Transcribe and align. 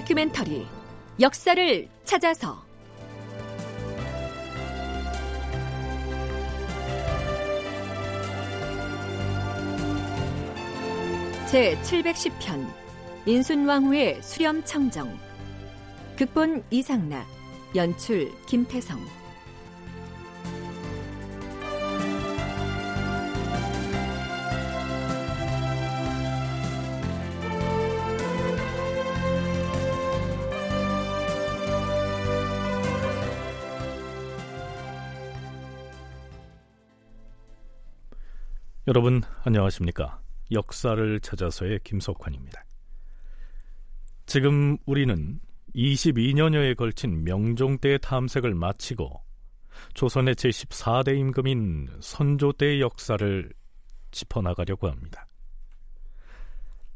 다큐멘터리 0.00 0.66
역사를 1.20 1.88
찾아서. 2.04 2.64
제 11.50 11.76
710편 11.82 12.66
인순왕후의 13.26 14.22
수렴청정 14.22 15.18
극본 16.16 16.64
이상락 16.70 17.26
연출 17.74 18.32
김태성 18.46 18.98
여러분 38.90 39.22
안녕하십니까? 39.44 40.20
역사를 40.50 41.20
찾아서의 41.20 41.78
김석환입니다. 41.84 42.64
지금 44.26 44.78
우리는 44.84 45.38
22년여에 45.76 46.76
걸친 46.76 47.22
명종 47.22 47.78
때의 47.78 48.00
탐색을 48.00 48.52
마치고 48.52 49.22
조선의 49.94 50.34
제14대 50.34 51.16
임금인 51.16 51.88
선조 52.00 52.50
때의 52.50 52.80
역사를 52.80 53.48
짚어나가려고 54.10 54.88
합니다. 54.88 55.28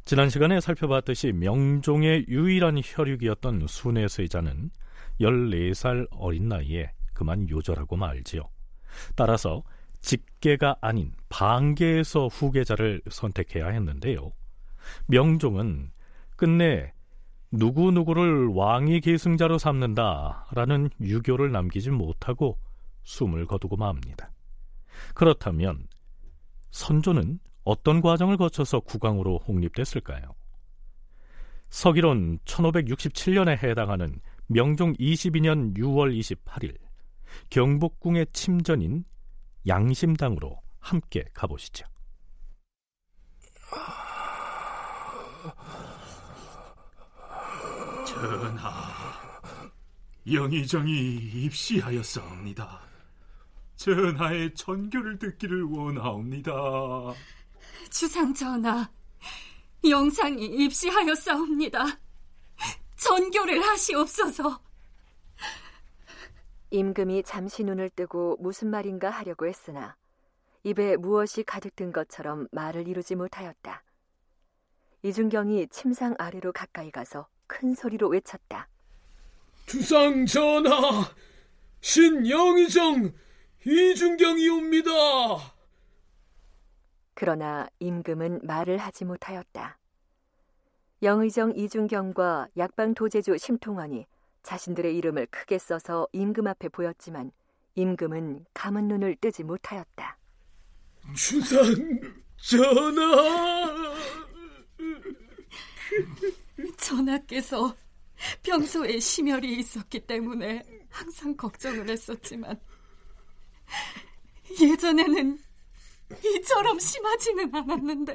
지난 0.04 0.30
시간에 0.30 0.58
살펴봤듯이 0.58 1.30
명종의 1.30 2.24
유일한 2.26 2.80
혈육이었던 2.82 3.68
순애세자는 3.68 4.70
14살 5.20 6.08
어린 6.10 6.48
나이에 6.48 6.90
그만 7.12 7.48
요절하고 7.48 7.94
말지요. 7.94 8.50
따라서 9.14 9.62
직계가 10.04 10.76
아닌 10.82 11.12
반계에서 11.30 12.26
후계자를 12.26 13.00
선택해야 13.10 13.68
했는데요. 13.68 14.32
명종은 15.06 15.90
끝내 16.36 16.92
누구누구를 17.50 18.48
왕위 18.48 19.00
계승자로 19.00 19.56
삼는다라는 19.56 20.90
유교를 21.00 21.52
남기지 21.52 21.90
못하고 21.90 22.58
숨을 23.04 23.46
거두고 23.46 23.76
맙니다. 23.76 24.30
그렇다면 25.14 25.86
선조는 26.70 27.38
어떤 27.64 28.02
과정을 28.02 28.36
거쳐서 28.36 28.80
국왕으로 28.80 29.38
홍립됐을까요? 29.38 30.34
서기론 31.70 32.40
1567년에 32.44 33.62
해당하는 33.62 34.20
명종 34.48 34.92
22년 34.94 35.74
6월 35.78 36.14
28일 36.18 36.76
경복궁의 37.48 38.26
침전인 38.32 39.04
양심당으로 39.66 40.60
함께 40.78 41.24
가보시죠. 41.32 41.86
전하, 48.06 48.70
영의정이 50.30 51.16
입시하였사옵니다. 51.44 52.80
전하의 53.76 54.54
전교를 54.54 55.18
듣기를 55.18 55.64
원하옵니다. 55.64 56.52
주상 57.90 58.32
전하, 58.32 58.88
영상이 59.86 60.44
입시하였사옵니다. 60.44 61.84
전교를 62.96 63.62
하시옵소서. 63.62 64.63
임금이 66.74 67.22
잠시 67.22 67.62
눈을 67.62 67.88
뜨고 67.88 68.36
무슨 68.40 68.68
말인가 68.68 69.08
하려고 69.08 69.46
했으나 69.46 69.94
입에 70.64 70.96
무엇이 70.96 71.44
가득 71.44 71.76
든 71.76 71.92
것처럼 71.92 72.48
말을 72.50 72.88
이루지 72.88 73.14
못하였다. 73.14 73.84
이준경이 75.02 75.68
침상 75.68 76.16
아래로 76.18 76.52
가까이 76.52 76.90
가서 76.90 77.28
큰 77.46 77.76
소리로 77.76 78.08
외쳤다. 78.08 78.66
주상 79.66 80.26
전하, 80.26 81.14
신영의정 81.80 83.12
이준경이옵니다. 83.64 84.90
그러나 87.14 87.68
임금은 87.78 88.40
말을 88.42 88.78
하지 88.78 89.04
못하였다. 89.04 89.78
영의정 91.04 91.52
이준경과 91.54 92.48
약방 92.56 92.94
도제주 92.94 93.38
심통원이 93.38 94.08
자신들의 94.44 94.96
이름을 94.96 95.26
크게 95.26 95.58
써서 95.58 96.06
임금 96.12 96.46
앞에 96.46 96.68
보였지만 96.68 97.32
임금은 97.74 98.44
감은 98.54 98.86
눈을 98.86 99.16
뜨지 99.16 99.42
못하였다. 99.42 100.18
주상 101.16 101.64
전하! 102.36 103.94
전하께서 106.78 107.74
평소에 108.42 109.00
심혈이 109.00 109.58
있었기 109.58 110.06
때문에 110.06 110.62
항상 110.88 111.36
걱정을 111.36 111.88
했었지만 111.88 112.60
예전에는 114.60 115.38
이처럼 116.36 116.78
심하지는 116.78 117.54
않았는데 117.54 118.14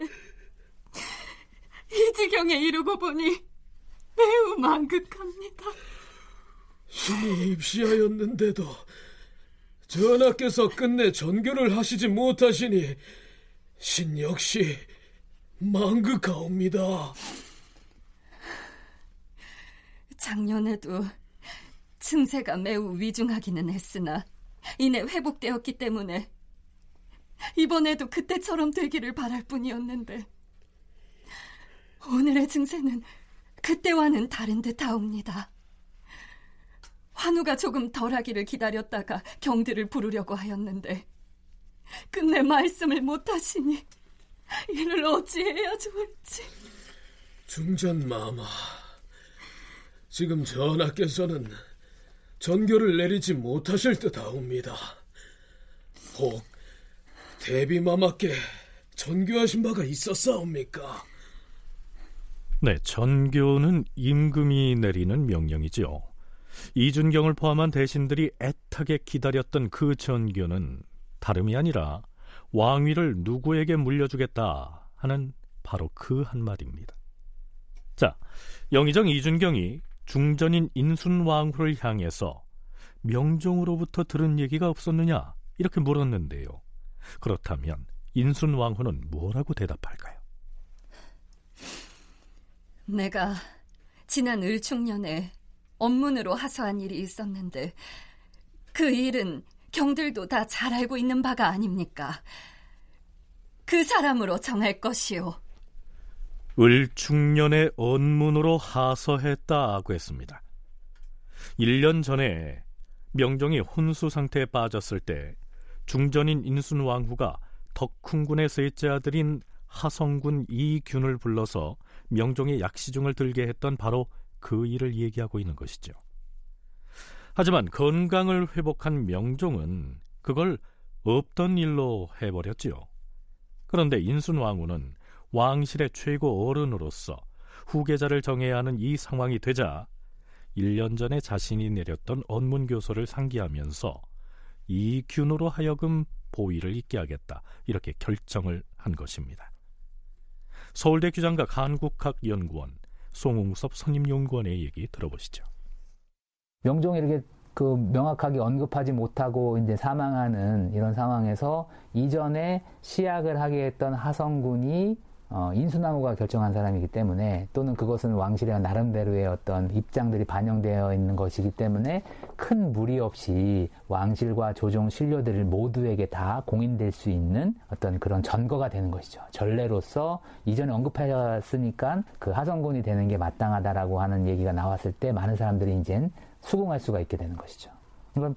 이 1.92 2.14
지경에 2.16 2.56
이르고 2.56 2.98
보니 2.98 3.44
매우 4.16 4.56
만극합니다. 4.58 5.66
신이 6.90 7.52
입시하였는데도 7.52 8.66
전하께서 9.88 10.70
끝내 10.70 11.12
전교를 11.12 11.76
하시지 11.78 12.08
못하시니 12.08 12.96
신 13.78 14.20
역시 14.20 14.78
망극하옵니다. 15.60 17.14
작년에도 20.18 21.06
증세가 22.00 22.58
매우 22.58 22.98
위중하기는 22.98 23.70
했으나 23.70 24.26
이내 24.78 25.00
회복되었기 25.00 25.78
때문에 25.78 26.30
이번에도 27.56 28.10
그때처럼 28.10 28.72
되기를 28.72 29.14
바랄 29.14 29.44
뿐이었는데 29.44 30.26
오늘의 32.12 32.48
증세는 32.48 33.02
그때와는 33.62 34.30
다른 34.30 34.62
듯하옵니다. 34.62 35.52
환우가 37.20 37.58
조금 37.58 37.92
덜하기를 37.92 38.46
기다렸다가 38.46 39.22
경들을 39.42 39.90
부르려고 39.90 40.36
하였는데 40.36 41.06
끝내 42.10 42.42
말씀을 42.42 43.02
못하시니 43.02 43.86
이를 44.70 45.04
어찌해야 45.06 45.78
좋을지. 45.78 46.44
중전마마, 47.48 48.44
지금 50.08 50.46
전하께서는 50.46 51.48
전교를 52.40 52.96
내리지 52.98 53.34
못하실 53.34 54.00
듯하옵니다. 54.00 54.74
혹 56.18 56.42
대비마마께 57.42 58.34
전교하신 58.96 59.64
바가 59.64 59.84
있었사옵니까? 59.84 61.04
네, 62.62 62.78
전교는 62.84 63.86
임금이 63.96 64.76
내리는 64.76 65.26
명령이지요. 65.26 66.09
이준경을 66.76 67.34
포함한 67.34 67.72
대신들이 67.72 68.32
애타게 68.42 69.00
기다렸던 69.06 69.70
그 69.70 69.96
전교는 69.96 70.82
다름이 71.20 71.56
아니라 71.56 72.02
왕위를 72.52 73.16
누구에게 73.20 73.76
물려주겠다 73.76 74.90
하는 74.96 75.34
바로 75.64 75.90
그 75.94 76.22
한마디입니다. 76.22 76.96
자, 77.96 78.16
영의정 78.72 79.08
이준경이 79.08 79.82
중전인 80.06 80.70
인순왕후를 80.74 81.78
향해서 81.80 82.44
명종으로부터 83.02 84.04
들은 84.04 84.40
얘기가 84.40 84.70
없었느냐 84.70 85.34
이렇게 85.58 85.80
물었는데요. 85.80 86.62
그렇다면 87.20 87.86
인순왕후는 88.14 89.06
뭐라고 89.10 89.54
대답할까요? 89.54 90.18
내가 92.86 93.36
지난 94.08 94.42
을충년에 94.42 95.32
업문으로 95.80 96.36
하소한 96.36 96.80
일이 96.82 97.00
있었는데 97.00 97.74
그 98.74 98.90
일은 98.92 99.44
경들도 99.72 100.28
다 100.28 100.46
잘 100.46 100.74
알고 100.74 100.98
있는 100.98 101.22
바가 101.22 101.48
아닙니까? 101.48 102.22
그 103.66 103.84
사람으로 103.84 104.40
정할 104.40 104.80
것이오. 104.80 105.34
을충년의 106.60 107.72
언문으로 107.78 108.58
하서했다고 108.58 109.94
했습니다. 109.94 110.42
1년 111.60 112.04
전에 112.04 112.64
명종이 113.12 113.60
혼수 113.60 114.10
상태에 114.10 114.46
빠졌을 114.46 115.00
때 115.00 115.36
중전인 115.86 116.44
인순 116.46 116.82
왕후가 116.82 117.38
덕훈군의 117.74 118.50
셋째 118.50 118.90
아들인 118.90 119.42
하성군 119.68 120.48
이균을 120.50 121.18
불러서 121.18 121.78
명종의 122.10 122.60
약시중을 122.60 123.14
들게 123.14 123.48
했던 123.48 123.78
바로 123.78 124.08
그 124.40 124.66
일을 124.66 124.96
얘기하고 124.96 125.40
있는 125.40 125.56
것이죠. 125.56 125.94
하지만 127.34 127.66
건강을 127.66 128.56
회복한 128.56 129.06
명종은 129.06 130.00
그걸 130.22 130.58
없던 131.04 131.58
일로 131.58 132.10
해버렸지요. 132.22 132.74
그런데 133.68 134.00
인순왕후는 134.00 134.96
왕실의 135.32 135.92
최고 135.94 136.48
어른으로서 136.48 137.18
후계자를 137.68 138.22
정해야 138.22 138.58
하는 138.58 138.80
이 138.80 138.98
상황이 138.98 139.40
되자 139.40 139.88
1년 140.58 140.98
전에 140.98 141.20
자신이 141.20 141.70
내렸던 141.70 142.24
언문교서를 142.28 143.06
상기하면서 143.06 144.02
이균으로 144.68 145.50
하여금 145.50 146.06
보위를 146.32 146.76
잇게 146.76 146.98
하겠다 146.98 147.42
이렇게 147.66 147.94
결정을 148.00 148.64
한 148.78 148.94
것입니다. 148.96 149.52
서울대 150.74 151.12
규장각 151.12 151.58
한국학연구원 151.58 152.78
송웅섭 153.12 153.76
선임연구원의 153.76 154.64
얘기 154.64 154.88
들어보시죠. 154.92 155.44
명종이 156.64 157.00
이렇게 157.00 157.22
그 157.54 157.76
명확하게 157.92 158.40
언급하지 158.40 158.92
못하고 158.92 159.58
이제 159.58 159.76
사망하는 159.76 160.72
이런 160.74 160.94
상황에서 160.94 161.70
이전에 161.94 162.64
시약을 162.82 163.42
하게 163.42 163.66
했던 163.66 163.94
하성군이 163.94 164.98
어, 165.32 165.52
인수나무가 165.54 166.16
결정한 166.16 166.54
사람이기 166.54 166.88
때문에 166.88 167.48
또는 167.54 167.76
그것은 167.76 168.14
왕실의 168.14 168.60
나름대로의 168.62 169.28
어떤 169.28 169.70
입장들이 169.76 170.26
반영되어 170.26 170.94
있는 170.94 171.16
것이기 171.16 171.52
때문에 171.52 172.02
큰 172.36 172.74
무리 172.74 173.00
없이 173.00 173.70
왕실과 173.90 174.54
조종 174.54 174.90
신료들 174.90 175.46
모두에게 175.46 176.08
다 176.08 176.42
공인될 176.46 176.92
수 176.92 177.12
있는 177.12 177.54
어떤 177.72 178.00
그런 178.00 178.24
전거가 178.24 178.70
되는 178.70 178.90
것이죠. 178.90 179.22
전례로서 179.30 180.20
이전에 180.46 180.72
언급하셨으니까 180.72 182.04
그 182.18 182.32
하성군이 182.32 182.82
되는 182.82 183.08
게 183.08 183.18
마땅하다라고 183.18 184.02
하는 184.02 184.26
얘기가 184.26 184.52
나왔을 184.52 184.92
때 184.94 185.12
많은 185.12 185.36
사람들이 185.36 185.80
이제 185.80 186.10
수긍할 186.42 186.80
수가 186.80 187.02
있게 187.02 187.18
되는 187.18 187.38
것이죠. 187.38 187.70
그럼 188.16 188.34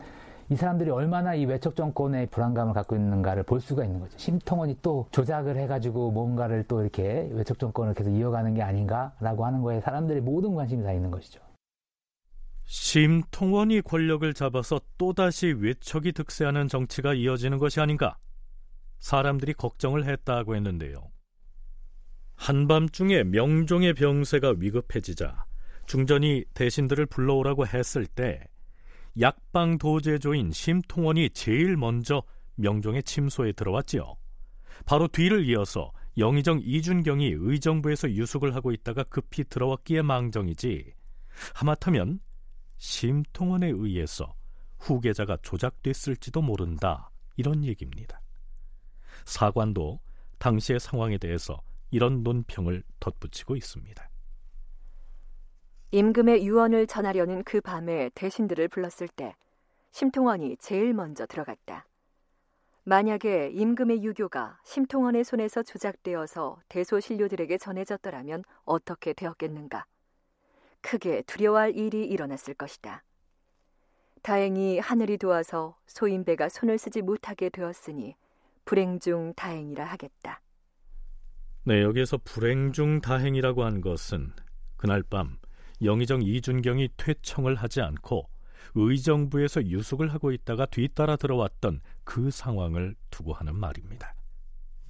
이 0.53 0.57
사람들이 0.57 0.91
얼마나 0.91 1.35
이 1.35 1.47
외척 1.47 1.75
정권의 1.75 2.27
불안감을 2.27 2.75
갖고 2.75 2.95
있는가를 2.95 3.43
볼 3.45 3.59
수가 3.59 3.87
있는 3.87 4.01
거죠. 4.01 4.19
심통원이 4.19 4.77
또 4.83 5.09
조작을 5.11 5.57
해가지고 5.57 6.11
뭔가를 6.11 6.65
또 6.69 6.83
이렇게 6.83 7.27
외척 7.33 7.59
정권을 7.59 7.95
계속 7.95 8.11
이어가는 8.11 8.53
게 8.53 8.61
아닌가라고 8.61 9.47
하는 9.47 9.63
거에 9.63 9.81
사람들이 9.81 10.21
모든 10.21 10.55
관심이 10.55 10.85
다 10.85 10.93
있는 10.93 11.11
것이죠. 11.11 11.41
심통원이 12.65 13.81
권력을 13.81 14.31
잡아서 14.35 14.79
또다시 14.99 15.47
외척이 15.47 16.13
득세하는 16.13 16.69
정치가 16.69 17.15
이어지는 17.15 17.57
것이 17.57 17.81
아닌가 17.81 18.19
사람들이 18.99 19.55
걱정을 19.55 20.05
했다고 20.05 20.55
했는데요. 20.55 21.11
한밤중에 22.35 23.25
명종의 23.25 23.95
병세가 23.95 24.57
위급해지자 24.59 25.47
중전이 25.87 26.45
대신들을 26.53 27.07
불러오라고 27.07 27.67
했을 27.67 28.05
때 28.05 28.52
약방 29.21 29.79
도제조인 29.79 30.53
심통원이 30.53 31.31
제일 31.31 31.77
먼저 31.77 32.23
명종의 32.55 33.03
침소에 33.03 33.53
들어왔지요. 33.53 34.17
바로 34.87 35.09
뒤를 35.09 35.47
이어서 35.49 35.93
영의정 36.19 36.61
이준경이 36.63 37.35
의정부에서 37.39 38.11
유숙을 38.11 38.55
하고 38.55 38.73
있다가 38.73 39.05
급히 39.05 39.45
들어왔기에 39.45 40.03
망정이지 40.03 40.93
하마터면 41.55 42.21
심통원에 42.77 43.69
의해서 43.69 44.35
후계자가 44.79 45.39
조작됐을지도 45.43 46.43
모른다 46.43 47.11
이런 47.37 47.65
얘기입니다. 47.65 48.21
사관도 49.25 50.01
당시의 50.39 50.81
상황에 50.81 51.19
대해서 51.19 51.63
이런 51.91 52.23
논평을 52.23 52.83
덧붙이고 52.99 53.57
있습니다. 53.57 54.12
임금의 55.95 56.47
유언을 56.47 56.87
전하려는 56.87 57.45
그 57.45 57.61
밤에 57.61 58.11
대신들을 58.15 58.69
불렀을 58.69 59.09
때 59.09 59.37
심통원이 59.91 60.57
제일 60.57 60.95
먼저 60.95 61.27
들어갔다. 61.27 61.85
만약에 62.85 63.51
임금의 63.51 64.03
유교가 64.03 64.59
심통원의 64.65 65.23
손에서 65.23 65.63
조작되어서 65.63 66.59
대소신료들에게 66.71 67.59
전해졌더라면 67.59 68.43
어떻게 68.65 69.13
되었겠는가? 69.13 69.85
크게 70.81 71.25
두려워할 71.27 71.77
일이 71.77 72.07
일어났을 72.07 72.55
것이다. 72.55 73.03
다행히 74.23 74.79
하늘이 74.79 75.19
도와서 75.19 75.77
소인배가 75.87 76.49
손을 76.49 76.79
쓰지 76.79 77.03
못하게 77.03 77.51
되었으니 77.51 78.17
불행 78.65 78.99
중 78.99 79.35
다행이라 79.37 79.85
하겠다. 79.85 80.41
네, 81.65 81.83
여기에서 81.83 82.17
불행 82.17 82.73
중 82.73 83.03
다행이라고 83.03 83.63
한 83.63 83.83
것은 83.83 84.33
그날 84.79 85.03
밤 85.03 85.37
영의정 85.83 86.23
이준경이 86.23 86.91
퇴청을 86.97 87.57
하지 87.57 87.81
않고 87.81 88.29
의정부에서 88.75 89.67
유숙을 89.67 90.13
하고 90.13 90.33
있다가 90.33 90.67
뒤따라 90.67 91.17
들어왔던 91.17 91.81
그 92.05 92.31
상황을 92.31 92.95
두고 93.11 93.33
하는 93.33 93.57
말입니다. 93.57 94.15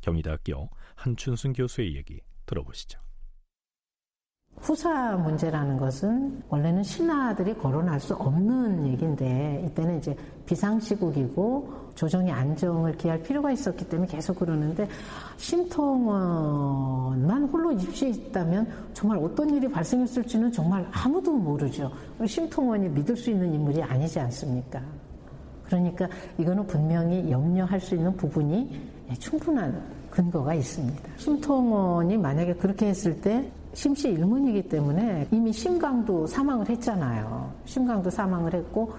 경희대학교 0.00 0.68
한춘순 0.94 1.52
교수의 1.52 1.96
얘기 1.96 2.20
들어보시죠. 2.46 3.00
후사 4.60 5.16
문제라는 5.16 5.76
것은 5.76 6.42
원래는 6.48 6.84
신하들이 6.84 7.58
거론할 7.58 7.98
수 7.98 8.14
없는 8.14 8.86
얘기인데 8.86 9.64
이때는 9.66 9.98
이제 9.98 10.16
비상시국이고 10.46 11.82
조정의 11.96 12.32
안정을 12.32 12.96
기할 12.96 13.20
필요가 13.22 13.50
있었기 13.50 13.88
때문에 13.88 14.08
계속 14.08 14.38
그러는데 14.38 14.86
심통원만 15.36 17.42
홀로 17.44 17.72
입시에 17.72 18.10
있다면 18.10 18.68
정말 18.92 19.18
어떤 19.18 19.50
일이 19.50 19.68
발생했을지는 19.68 20.52
정말 20.52 20.86
아무도 20.92 21.32
모르죠. 21.32 21.90
심통원이 22.24 22.88
믿을 22.90 23.16
수 23.16 23.30
있는 23.30 23.52
인물이 23.52 23.82
아니지 23.82 24.20
않습니까? 24.20 24.80
그러니까 25.64 26.08
이거는 26.38 26.66
분명히 26.66 27.28
염려할 27.30 27.80
수 27.80 27.96
있는 27.96 28.16
부분이 28.16 28.80
충분한 29.18 29.82
근거가 30.10 30.54
있습니다. 30.54 31.02
심통원이 31.16 32.16
만약에 32.16 32.54
그렇게 32.54 32.86
했을 32.86 33.20
때 33.20 33.50
심씨 33.74 34.08
일문이기 34.10 34.68
때문에 34.68 35.28
이미 35.30 35.52
심강도 35.52 36.26
사망을 36.26 36.68
했잖아요. 36.68 37.52
심강도 37.64 38.10
사망을 38.10 38.52
했고 38.54 38.94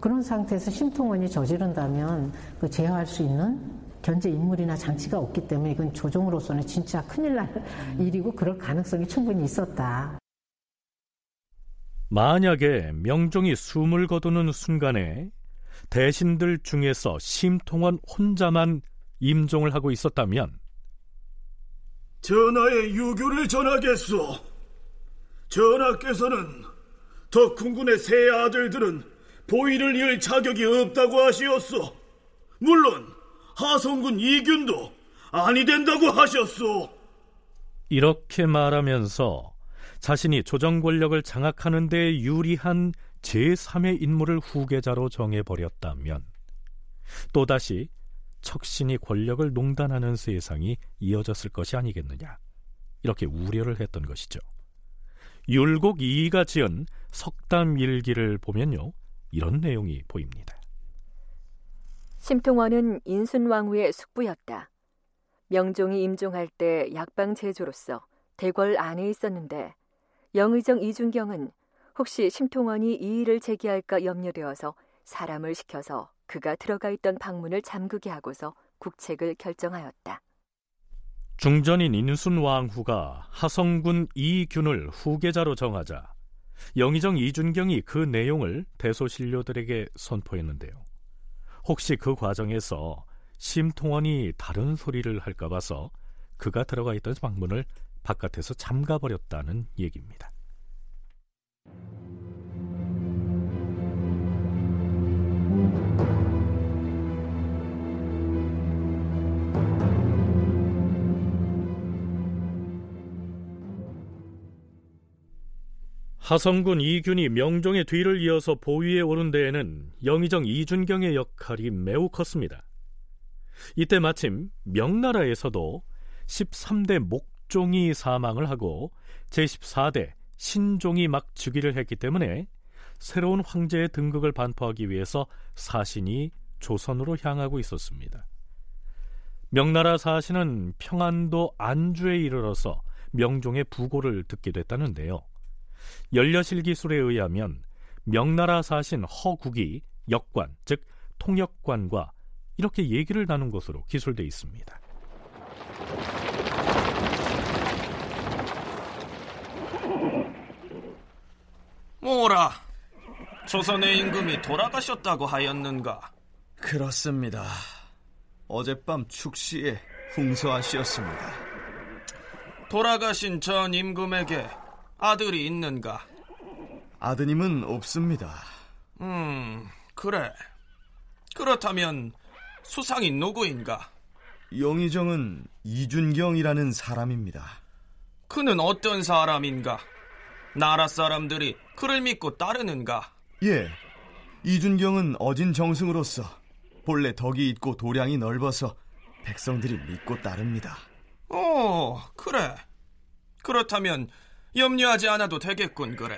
그런 0.00 0.22
상태에서 0.22 0.70
심통원이 0.70 1.28
저지른다면 1.28 2.32
그 2.60 2.68
제어할 2.68 3.06
수 3.06 3.22
있는 3.22 3.60
견제 4.02 4.30
인물이나 4.30 4.76
장치가 4.76 5.18
없기 5.18 5.48
때문에 5.48 5.72
이건 5.72 5.92
조정으로서는 5.92 6.66
진짜 6.66 7.04
큰일 7.06 7.34
날 7.34 7.64
일이고 7.98 8.32
그럴 8.32 8.56
가능성이 8.56 9.06
충분히 9.06 9.44
있었다. 9.44 10.18
만약에 12.08 12.92
명종이 12.94 13.56
숨을 13.56 14.06
거두는 14.06 14.52
순간에 14.52 15.30
대신들 15.90 16.60
중에서 16.62 17.18
심통원 17.18 17.98
혼자만 18.08 18.80
임종을 19.18 19.74
하고 19.74 19.90
있었다면 19.90 20.52
전하의 22.26 22.92
유교를 22.96 23.46
전하겠소. 23.46 24.36
전하께서는 25.48 26.64
덕훈군의 27.30 27.98
세 27.98 28.28
아들들은 28.30 29.04
보위를 29.46 29.94
이을 29.94 30.18
자격이 30.18 30.64
없다고 30.64 31.20
하시었소. 31.20 31.96
물론 32.58 33.06
하성군 33.54 34.18
이균도 34.18 34.92
아니 35.30 35.64
된다고 35.64 36.06
하셨소. 36.10 36.90
이렇게 37.90 38.44
말하면서 38.44 39.54
자신이 40.00 40.42
조정 40.42 40.80
권력을 40.80 41.22
장악하는 41.22 41.88
데 41.88 42.18
유리한 42.18 42.92
제3의 43.22 44.02
인물을 44.02 44.40
후계자로 44.40 45.10
정해버렸다면 45.10 46.24
또다시 47.32 47.88
척신이 48.46 48.98
권력을 48.98 49.52
농단하는 49.52 50.14
세상이 50.14 50.76
이어졌을 51.00 51.50
것이 51.50 51.76
아니겠느냐 51.76 52.38
이렇게 53.02 53.26
우려를 53.26 53.80
했던 53.80 54.06
것이죠. 54.06 54.38
율곡 55.48 56.00
이이가 56.00 56.44
지은 56.44 56.86
석담 57.10 57.76
일기를 57.76 58.38
보면요 58.38 58.92
이런 59.32 59.60
내용이 59.60 60.02
보입니다. 60.06 60.56
심통원은 62.18 63.00
인순왕후의 63.04 63.92
숙부였다. 63.92 64.70
명종이 65.48 66.04
임종할 66.04 66.48
때 66.56 66.88
약방 66.94 67.34
제조로서 67.34 68.06
대궐 68.36 68.78
안에 68.78 69.10
있었는데 69.10 69.74
영의정 70.36 70.80
이준경은 70.80 71.50
혹시 71.98 72.30
심통원이 72.30 72.94
이 72.94 73.22
일을 73.22 73.40
제기할까 73.40 74.04
염려되어서 74.04 74.74
사람을 75.04 75.56
시켜서 75.56 76.10
그가 76.26 76.56
들어가 76.56 76.90
있던 76.90 77.18
방문을 77.18 77.62
잠그게 77.62 78.10
하고서 78.10 78.54
국책을 78.78 79.36
결정하였다. 79.36 80.20
중전인 81.36 81.94
인순 81.94 82.38
왕후가 82.38 83.28
하성군 83.30 84.08
이균을 84.14 84.88
후계자로 84.88 85.54
정하자 85.54 86.12
영의정 86.76 87.18
이준경이 87.18 87.82
그 87.82 87.98
내용을 87.98 88.64
대소신료들에게 88.78 89.86
선포했는데요. 89.94 90.72
혹시 91.64 91.96
그 91.96 92.14
과정에서 92.14 93.04
심통원이 93.38 94.32
다른 94.38 94.76
소리를 94.76 95.18
할까 95.18 95.48
봐서 95.48 95.90
그가 96.38 96.64
들어가 96.64 96.94
있던 96.94 97.14
방문을 97.20 97.64
바깥에서 98.02 98.54
잠가버렸다는 98.54 99.68
얘기입니다. 99.78 100.30
하성군 116.26 116.80
이균이 116.80 117.28
명종의 117.28 117.84
뒤를 117.84 118.20
이어서 118.20 118.56
보위에 118.56 119.00
오른 119.00 119.30
데에는 119.30 119.92
영의정 120.02 120.44
이준경의 120.44 121.14
역할이 121.14 121.70
매우 121.70 122.08
컸습니다. 122.08 122.64
이때 123.76 124.00
마침 124.00 124.50
명나라에서도 124.64 125.84
13대 126.26 126.98
목종이 126.98 127.94
사망을 127.94 128.50
하고 128.50 128.90
제14대 129.30 130.14
신종이 130.36 131.06
막 131.06 131.32
즉위를 131.36 131.76
했기 131.76 131.94
때문에 131.94 132.48
새로운 132.98 133.40
황제의 133.44 133.90
등극을 133.90 134.32
반포하기 134.32 134.90
위해서 134.90 135.28
사신이 135.54 136.32
조선으로 136.58 137.18
향하고 137.22 137.60
있었습니다. 137.60 138.26
명나라 139.50 139.96
사신은 139.96 140.72
평안도 140.78 141.52
안주에 141.56 142.18
이르러서 142.18 142.82
명종의 143.12 143.62
부고를 143.70 144.24
듣게 144.24 144.50
됐다는데요. 144.50 145.22
열려실 146.12 146.62
기술에 146.62 146.96
의하면 146.96 147.62
명나라 148.04 148.62
사신 148.62 149.04
허국이 149.04 149.82
역관, 150.10 150.56
즉 150.64 150.82
통역관과 151.18 152.12
이렇게 152.56 152.90
얘기를 152.90 153.26
나눈 153.26 153.50
것으로 153.50 153.84
기술돼 153.86 154.24
있습니다. 154.24 154.80
뭐라? 162.00 162.50
조선의 163.48 163.98
임금이 163.98 164.42
돌아가셨다고 164.42 165.26
하였는가? 165.26 166.12
그렇습니다. 166.56 167.44
어젯밤 168.48 169.06
축시에 169.08 169.80
흥서하시었습니다. 170.14 171.32
돌아가신 172.68 173.40
전 173.40 173.74
임금에게 173.74 174.46
아들이 174.98 175.46
있는가? 175.46 176.06
아드님은 176.98 177.64
없습니다. 177.64 178.34
음, 179.00 179.66
그래. 179.94 180.32
그렇다면 181.34 182.12
수상이 182.62 183.10
누구인가? 183.10 183.90
영의정은 184.58 185.44
이준경이라는 185.64 186.72
사람입니다. 186.72 187.44
그는 188.28 188.58
어떤 188.58 189.02
사람인가? 189.02 189.78
나라 190.54 190.88
사람들이 190.88 191.56
그를 191.76 192.00
믿고 192.00 192.38
따르는가? 192.38 193.12
예. 193.42 193.68
이준경은 194.44 195.16
어진 195.18 195.52
정승으로서 195.52 196.22
본래 196.86 197.14
덕이 197.14 197.48
있고 197.50 197.76
도량이 197.76 198.16
넓어서 198.16 198.74
백성들이 199.24 199.76
믿고 199.90 200.22
따릅니다. 200.22 200.78
오, 201.28 201.98
그래. 202.16 202.54
그렇다면 203.42 204.08
염려하지 204.56 205.08
않아도 205.08 205.38
되겠군, 205.38 205.96
그래. 205.96 206.16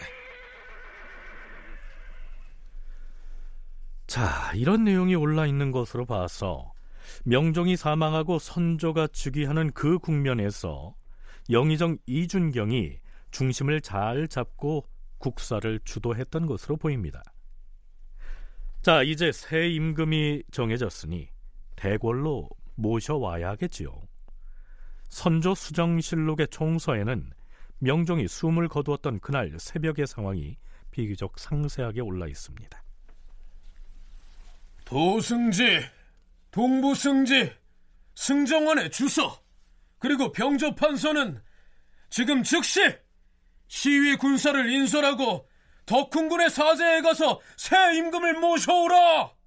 자, 4.06 4.52
이런 4.54 4.84
내용이 4.84 5.14
올라 5.14 5.46
있는 5.46 5.70
것으로 5.70 6.06
봐서 6.06 6.72
명종이 7.24 7.76
사망하고 7.76 8.38
선조가 8.38 9.08
즉위하는 9.08 9.72
그 9.72 9.98
국면에서 9.98 10.94
영의정 11.50 11.98
이준경이 12.06 12.98
중심을 13.30 13.80
잘 13.80 14.28
잡고 14.28 14.86
국사를 15.18 15.80
주도했던 15.84 16.46
것으로 16.46 16.76
보입니다. 16.76 17.22
자, 18.82 19.02
이제 19.02 19.32
새 19.32 19.68
임금이 19.68 20.44
정해졌으니 20.50 21.28
대궐로 21.76 22.48
모셔와야 22.76 23.50
하겠지요. 23.50 24.00
선조 25.08 25.54
수정실록의 25.54 26.48
총서에는 26.48 27.30
명종이 27.78 28.26
숨을 28.28 28.68
거두었던 28.68 29.20
그날 29.20 29.54
새벽의 29.58 30.06
상황이 30.06 30.56
비교적 30.90 31.38
상세하게 31.38 32.00
올라 32.00 32.26
있습니다. 32.26 32.82
도승지, 34.84 35.80
동부승지, 36.50 37.52
승정원의 38.14 38.90
주소, 38.90 39.30
그리고 39.98 40.32
병조판서는 40.32 41.40
지금 42.10 42.42
즉시 42.42 42.80
시위 43.68 44.16
군사를 44.16 44.70
인솔하고 44.70 45.48
덕훈군의 45.86 46.50
사제에 46.50 47.02
가서 47.02 47.40
새 47.56 47.76
임금을 47.96 48.40
모셔오라! 48.40 49.37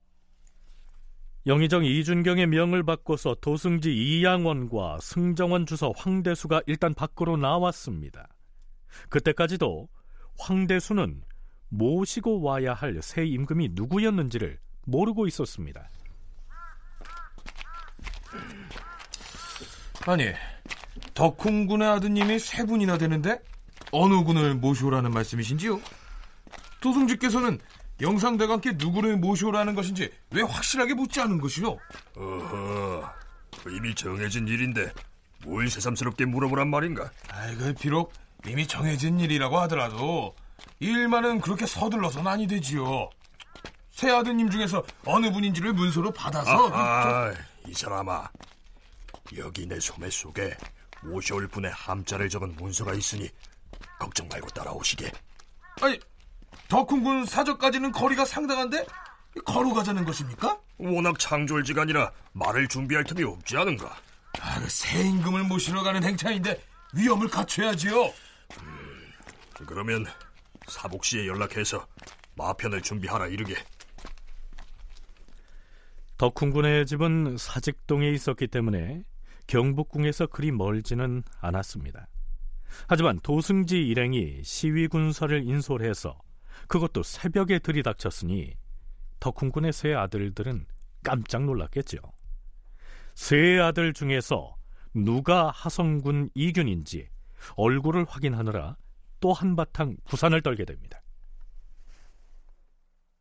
영의정 1.48 1.84
이준경의 1.84 2.48
명을 2.48 2.84
받고서 2.84 3.36
도승지 3.42 3.92
이양원과 3.92 5.00
승정원 5.02 5.66
주서 5.66 5.92
황대수가 5.96 6.62
일단 6.68 6.94
밖으로 6.94 7.36
나왔습니다. 7.38 8.28
그때까지도 9.10 9.88
황대수는 10.38 11.24
모시고 11.70 12.42
와야 12.42 12.74
할 12.74 13.02
새 13.02 13.26
임금이 13.26 13.70
누구였는지를 13.74 14.60
모르고 14.86 15.26
있었습니다. 15.28 15.90
아니, 20.06 20.26
덕훈군의 21.14 21.88
아드님이 21.88 22.40
세 22.40 22.66
분이나 22.66 22.98
되는데 22.98 23.40
어느 23.92 24.24
군을 24.24 24.56
모시오라는 24.56 25.12
말씀이신지요? 25.12 25.80
도승지께서는 26.82 27.60
영상대감께 28.02 28.74
누구를 28.74 29.18
모시오라는 29.18 29.76
것인지 29.76 30.12
왜 30.32 30.42
확실하게 30.42 30.96
묻지 30.96 31.22
않은 31.22 31.40
것이요? 31.40 31.78
어허, 32.18 33.14
이미 33.70 33.94
정해진 33.94 34.48
일인데 34.48 34.92
뭘 35.46 35.70
새삼스럽게 35.70 36.26
물어보란 36.26 36.70
말인가? 36.70 37.12
아이고, 37.30 37.74
비록 37.80 38.14
이미 38.48 38.66
정해진 38.68 39.20
일이라고 39.20 39.60
하더라도 39.62 40.36
일만은 40.80 41.42
그렇게 41.42 41.66
서둘러선 41.66 42.28
아니 42.28 42.48
되지요. 42.48 43.10
새 43.92 44.10
아드님 44.10 44.50
중에서 44.50 44.84
어느 45.06 45.32
분인지를 45.32 45.74
문서로 45.74 46.12
받아서 46.12 46.70
아, 46.74 47.32
이 47.68 47.74
사람아 47.74 48.30
여기 49.38 49.68
내 49.68 49.80
소매 49.80 50.10
속에 50.10 50.58
모셔올 51.04 51.48
분의 51.48 51.72
함자를 51.72 52.30
적은 52.30 52.56
문서가 52.56 52.94
있으니 52.94 53.30
걱정 54.00 54.28
말고 54.28 54.48
따라오시게 54.50 55.12
아니 55.82 56.00
덕훈군 56.72 57.26
사저까지는 57.26 57.92
거리가 57.92 58.24
상당한데 58.24 58.86
걸어가자는 59.44 60.06
것입니까? 60.06 60.58
워낙 60.78 61.20
창졸지간이라 61.20 62.10
말을 62.32 62.70
준비할 62.70 63.04
틈이 63.04 63.26
없지 63.26 63.58
않은가 63.58 63.94
아, 64.40 64.60
그새 64.62 65.02
임금을 65.02 65.44
모시러 65.44 65.84
가는 65.84 66.02
행차인데 66.02 66.64
위험을 66.94 67.28
갖춰야지요 67.28 68.06
음, 68.06 69.14
그러면 69.68 70.06
사복 70.68 71.04
씨에 71.04 71.28
연락해서 71.28 71.86
마편을 72.38 72.82
준비하라 72.82 73.28
이르게 73.28 73.56
덕훈군의 76.18 76.86
집은 76.86 77.36
사직동에 77.38 78.10
있었기 78.12 78.48
때문에 78.48 79.04
경북궁에서 79.48 80.28
그리 80.28 80.52
멀지는 80.52 81.24
않았습니다. 81.42 82.08
하지만 82.88 83.20
도승지 83.20 83.86
일행이 83.88 84.42
시위 84.44 84.88
군사를 84.88 85.44
인솔해서 85.44 86.18
그것도 86.68 87.04
새벽에 87.04 87.60
들이닥쳤으니 87.60 88.56
덕훈군의 89.20 89.74
세 89.74 89.94
아들들은 89.94 90.66
깜짝 91.04 91.44
놀랐겠죠. 91.46 91.98
세 93.14 93.60
아들 93.60 93.94
중에서 93.94 94.56
누가 94.94 95.50
하성군 95.52 96.30
이균인지 96.34 97.10
얼굴을 97.56 98.06
확인하느라 98.08 98.78
또 99.20 99.34
한바탕 99.34 99.98
구산을 100.04 100.42
떨게 100.42 100.66
됩니다. 100.66 101.02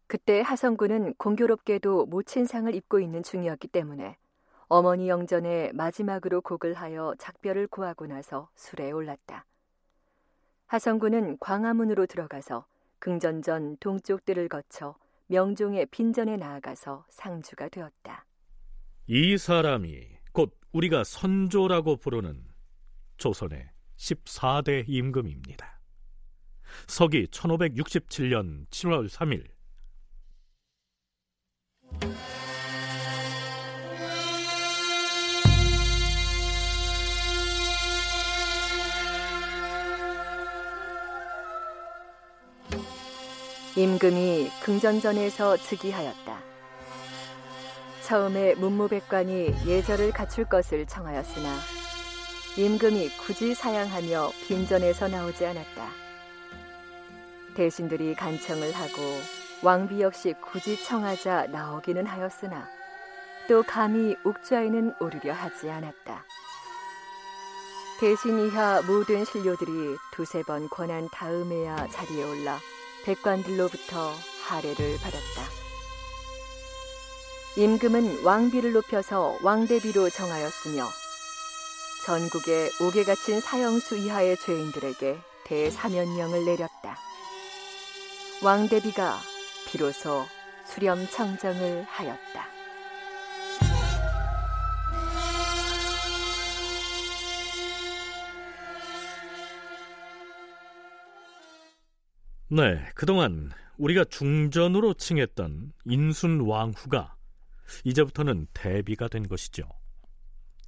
그때 0.07 0.41
하성군은 0.41 1.15
공교롭게도 1.15 2.07
모친상을 2.07 2.75
입고 2.75 2.99
있는 2.99 3.23
중이었기 3.23 3.69
때문에 3.69 4.17
어머니 4.67 5.09
영전에 5.09 5.71
마지막으로 5.73 6.41
곡을 6.41 6.75
하여 6.75 7.15
작별을 7.19 7.69
구하고 7.69 8.07
나서 8.07 8.49
술에 8.57 8.91
올랐다. 8.91 9.47
하성군은 10.67 11.39
광화문으로 11.39 12.07
들어가서 12.07 12.67
긍전전 13.01 13.79
동쪽 13.79 14.25
뜰을 14.25 14.49
거쳐 14.49 14.95
명종의 15.27 15.87
빈전에 15.87 16.37
나아가서 16.37 17.07
상주가 17.09 17.69
되었다. 17.69 18.27
이 19.07 19.37
사람이 19.37 20.07
곧 20.33 20.57
우리가 20.73 21.03
선조라고 21.05 21.97
부르는 21.97 22.45
조선의 23.17 23.69
14대 23.97 24.85
임금입니다. 24.87 25.81
서기 26.87 27.27
1567년 27.27 28.67
7월 28.69 29.09
3일 29.09 29.51
임금이 43.81 44.51
긍전전에서 44.63 45.57
즉위하였다. 45.57 46.39
처음에 48.03 48.55
문무백관이 48.57 49.55
예절을 49.67 50.13
갖출 50.13 50.45
것을 50.45 50.85
청하였으나 50.85 51.49
임금이 52.59 53.09
굳이 53.17 53.55
사양하며 53.55 54.33
빈전에서 54.47 55.09
나오지 55.09 55.47
않았다. 55.47 55.89
대신들이 57.55 58.15
간청을 58.17 58.71
하고 58.73 59.01
왕비 59.63 60.03
역시 60.03 60.35
굳이 60.43 60.85
청하자 60.85 61.47
나오기는 61.47 62.05
하였으나 62.05 62.69
또 63.49 63.63
감히 63.63 64.15
옥좌에는 64.25 64.93
오르려 65.01 65.33
하지 65.33 65.71
않았다. 65.71 66.23
대신 67.99 68.47
이하 68.47 68.83
모든 68.83 69.25
신료들이 69.25 69.97
두세 70.13 70.43
번 70.43 70.69
권한 70.69 71.09
다음에야 71.11 71.89
자리에 71.89 72.25
올라 72.25 72.59
백관들로부터 73.05 74.15
하례를 74.45 74.99
받았다. 74.99 75.61
임금은 77.57 78.23
왕비를 78.25 78.73
높여서 78.73 79.39
왕대비로 79.43 80.11
정하였으며 80.11 80.89
전국에 82.07 82.71
옥에 82.81 83.05
갇힌 83.05 83.41
사형수 83.41 83.97
이하의 83.97 84.37
죄인들에게 84.39 85.19
대사면령을 85.45 86.45
내렸다. 86.45 86.97
왕대비가 88.43 89.19
비로소 89.67 90.25
수렴청정을 90.67 91.85
하였다. 91.89 92.50
네, 102.53 102.85
그동안 102.97 103.53
우리가 103.79 104.03
중전으로 104.07 104.95
칭했던 104.95 105.73
인순 105.85 106.41
왕후가 106.41 107.15
이제부터는 107.85 108.49
대비가 108.53 109.07
된 109.07 109.29
것이죠. 109.29 109.69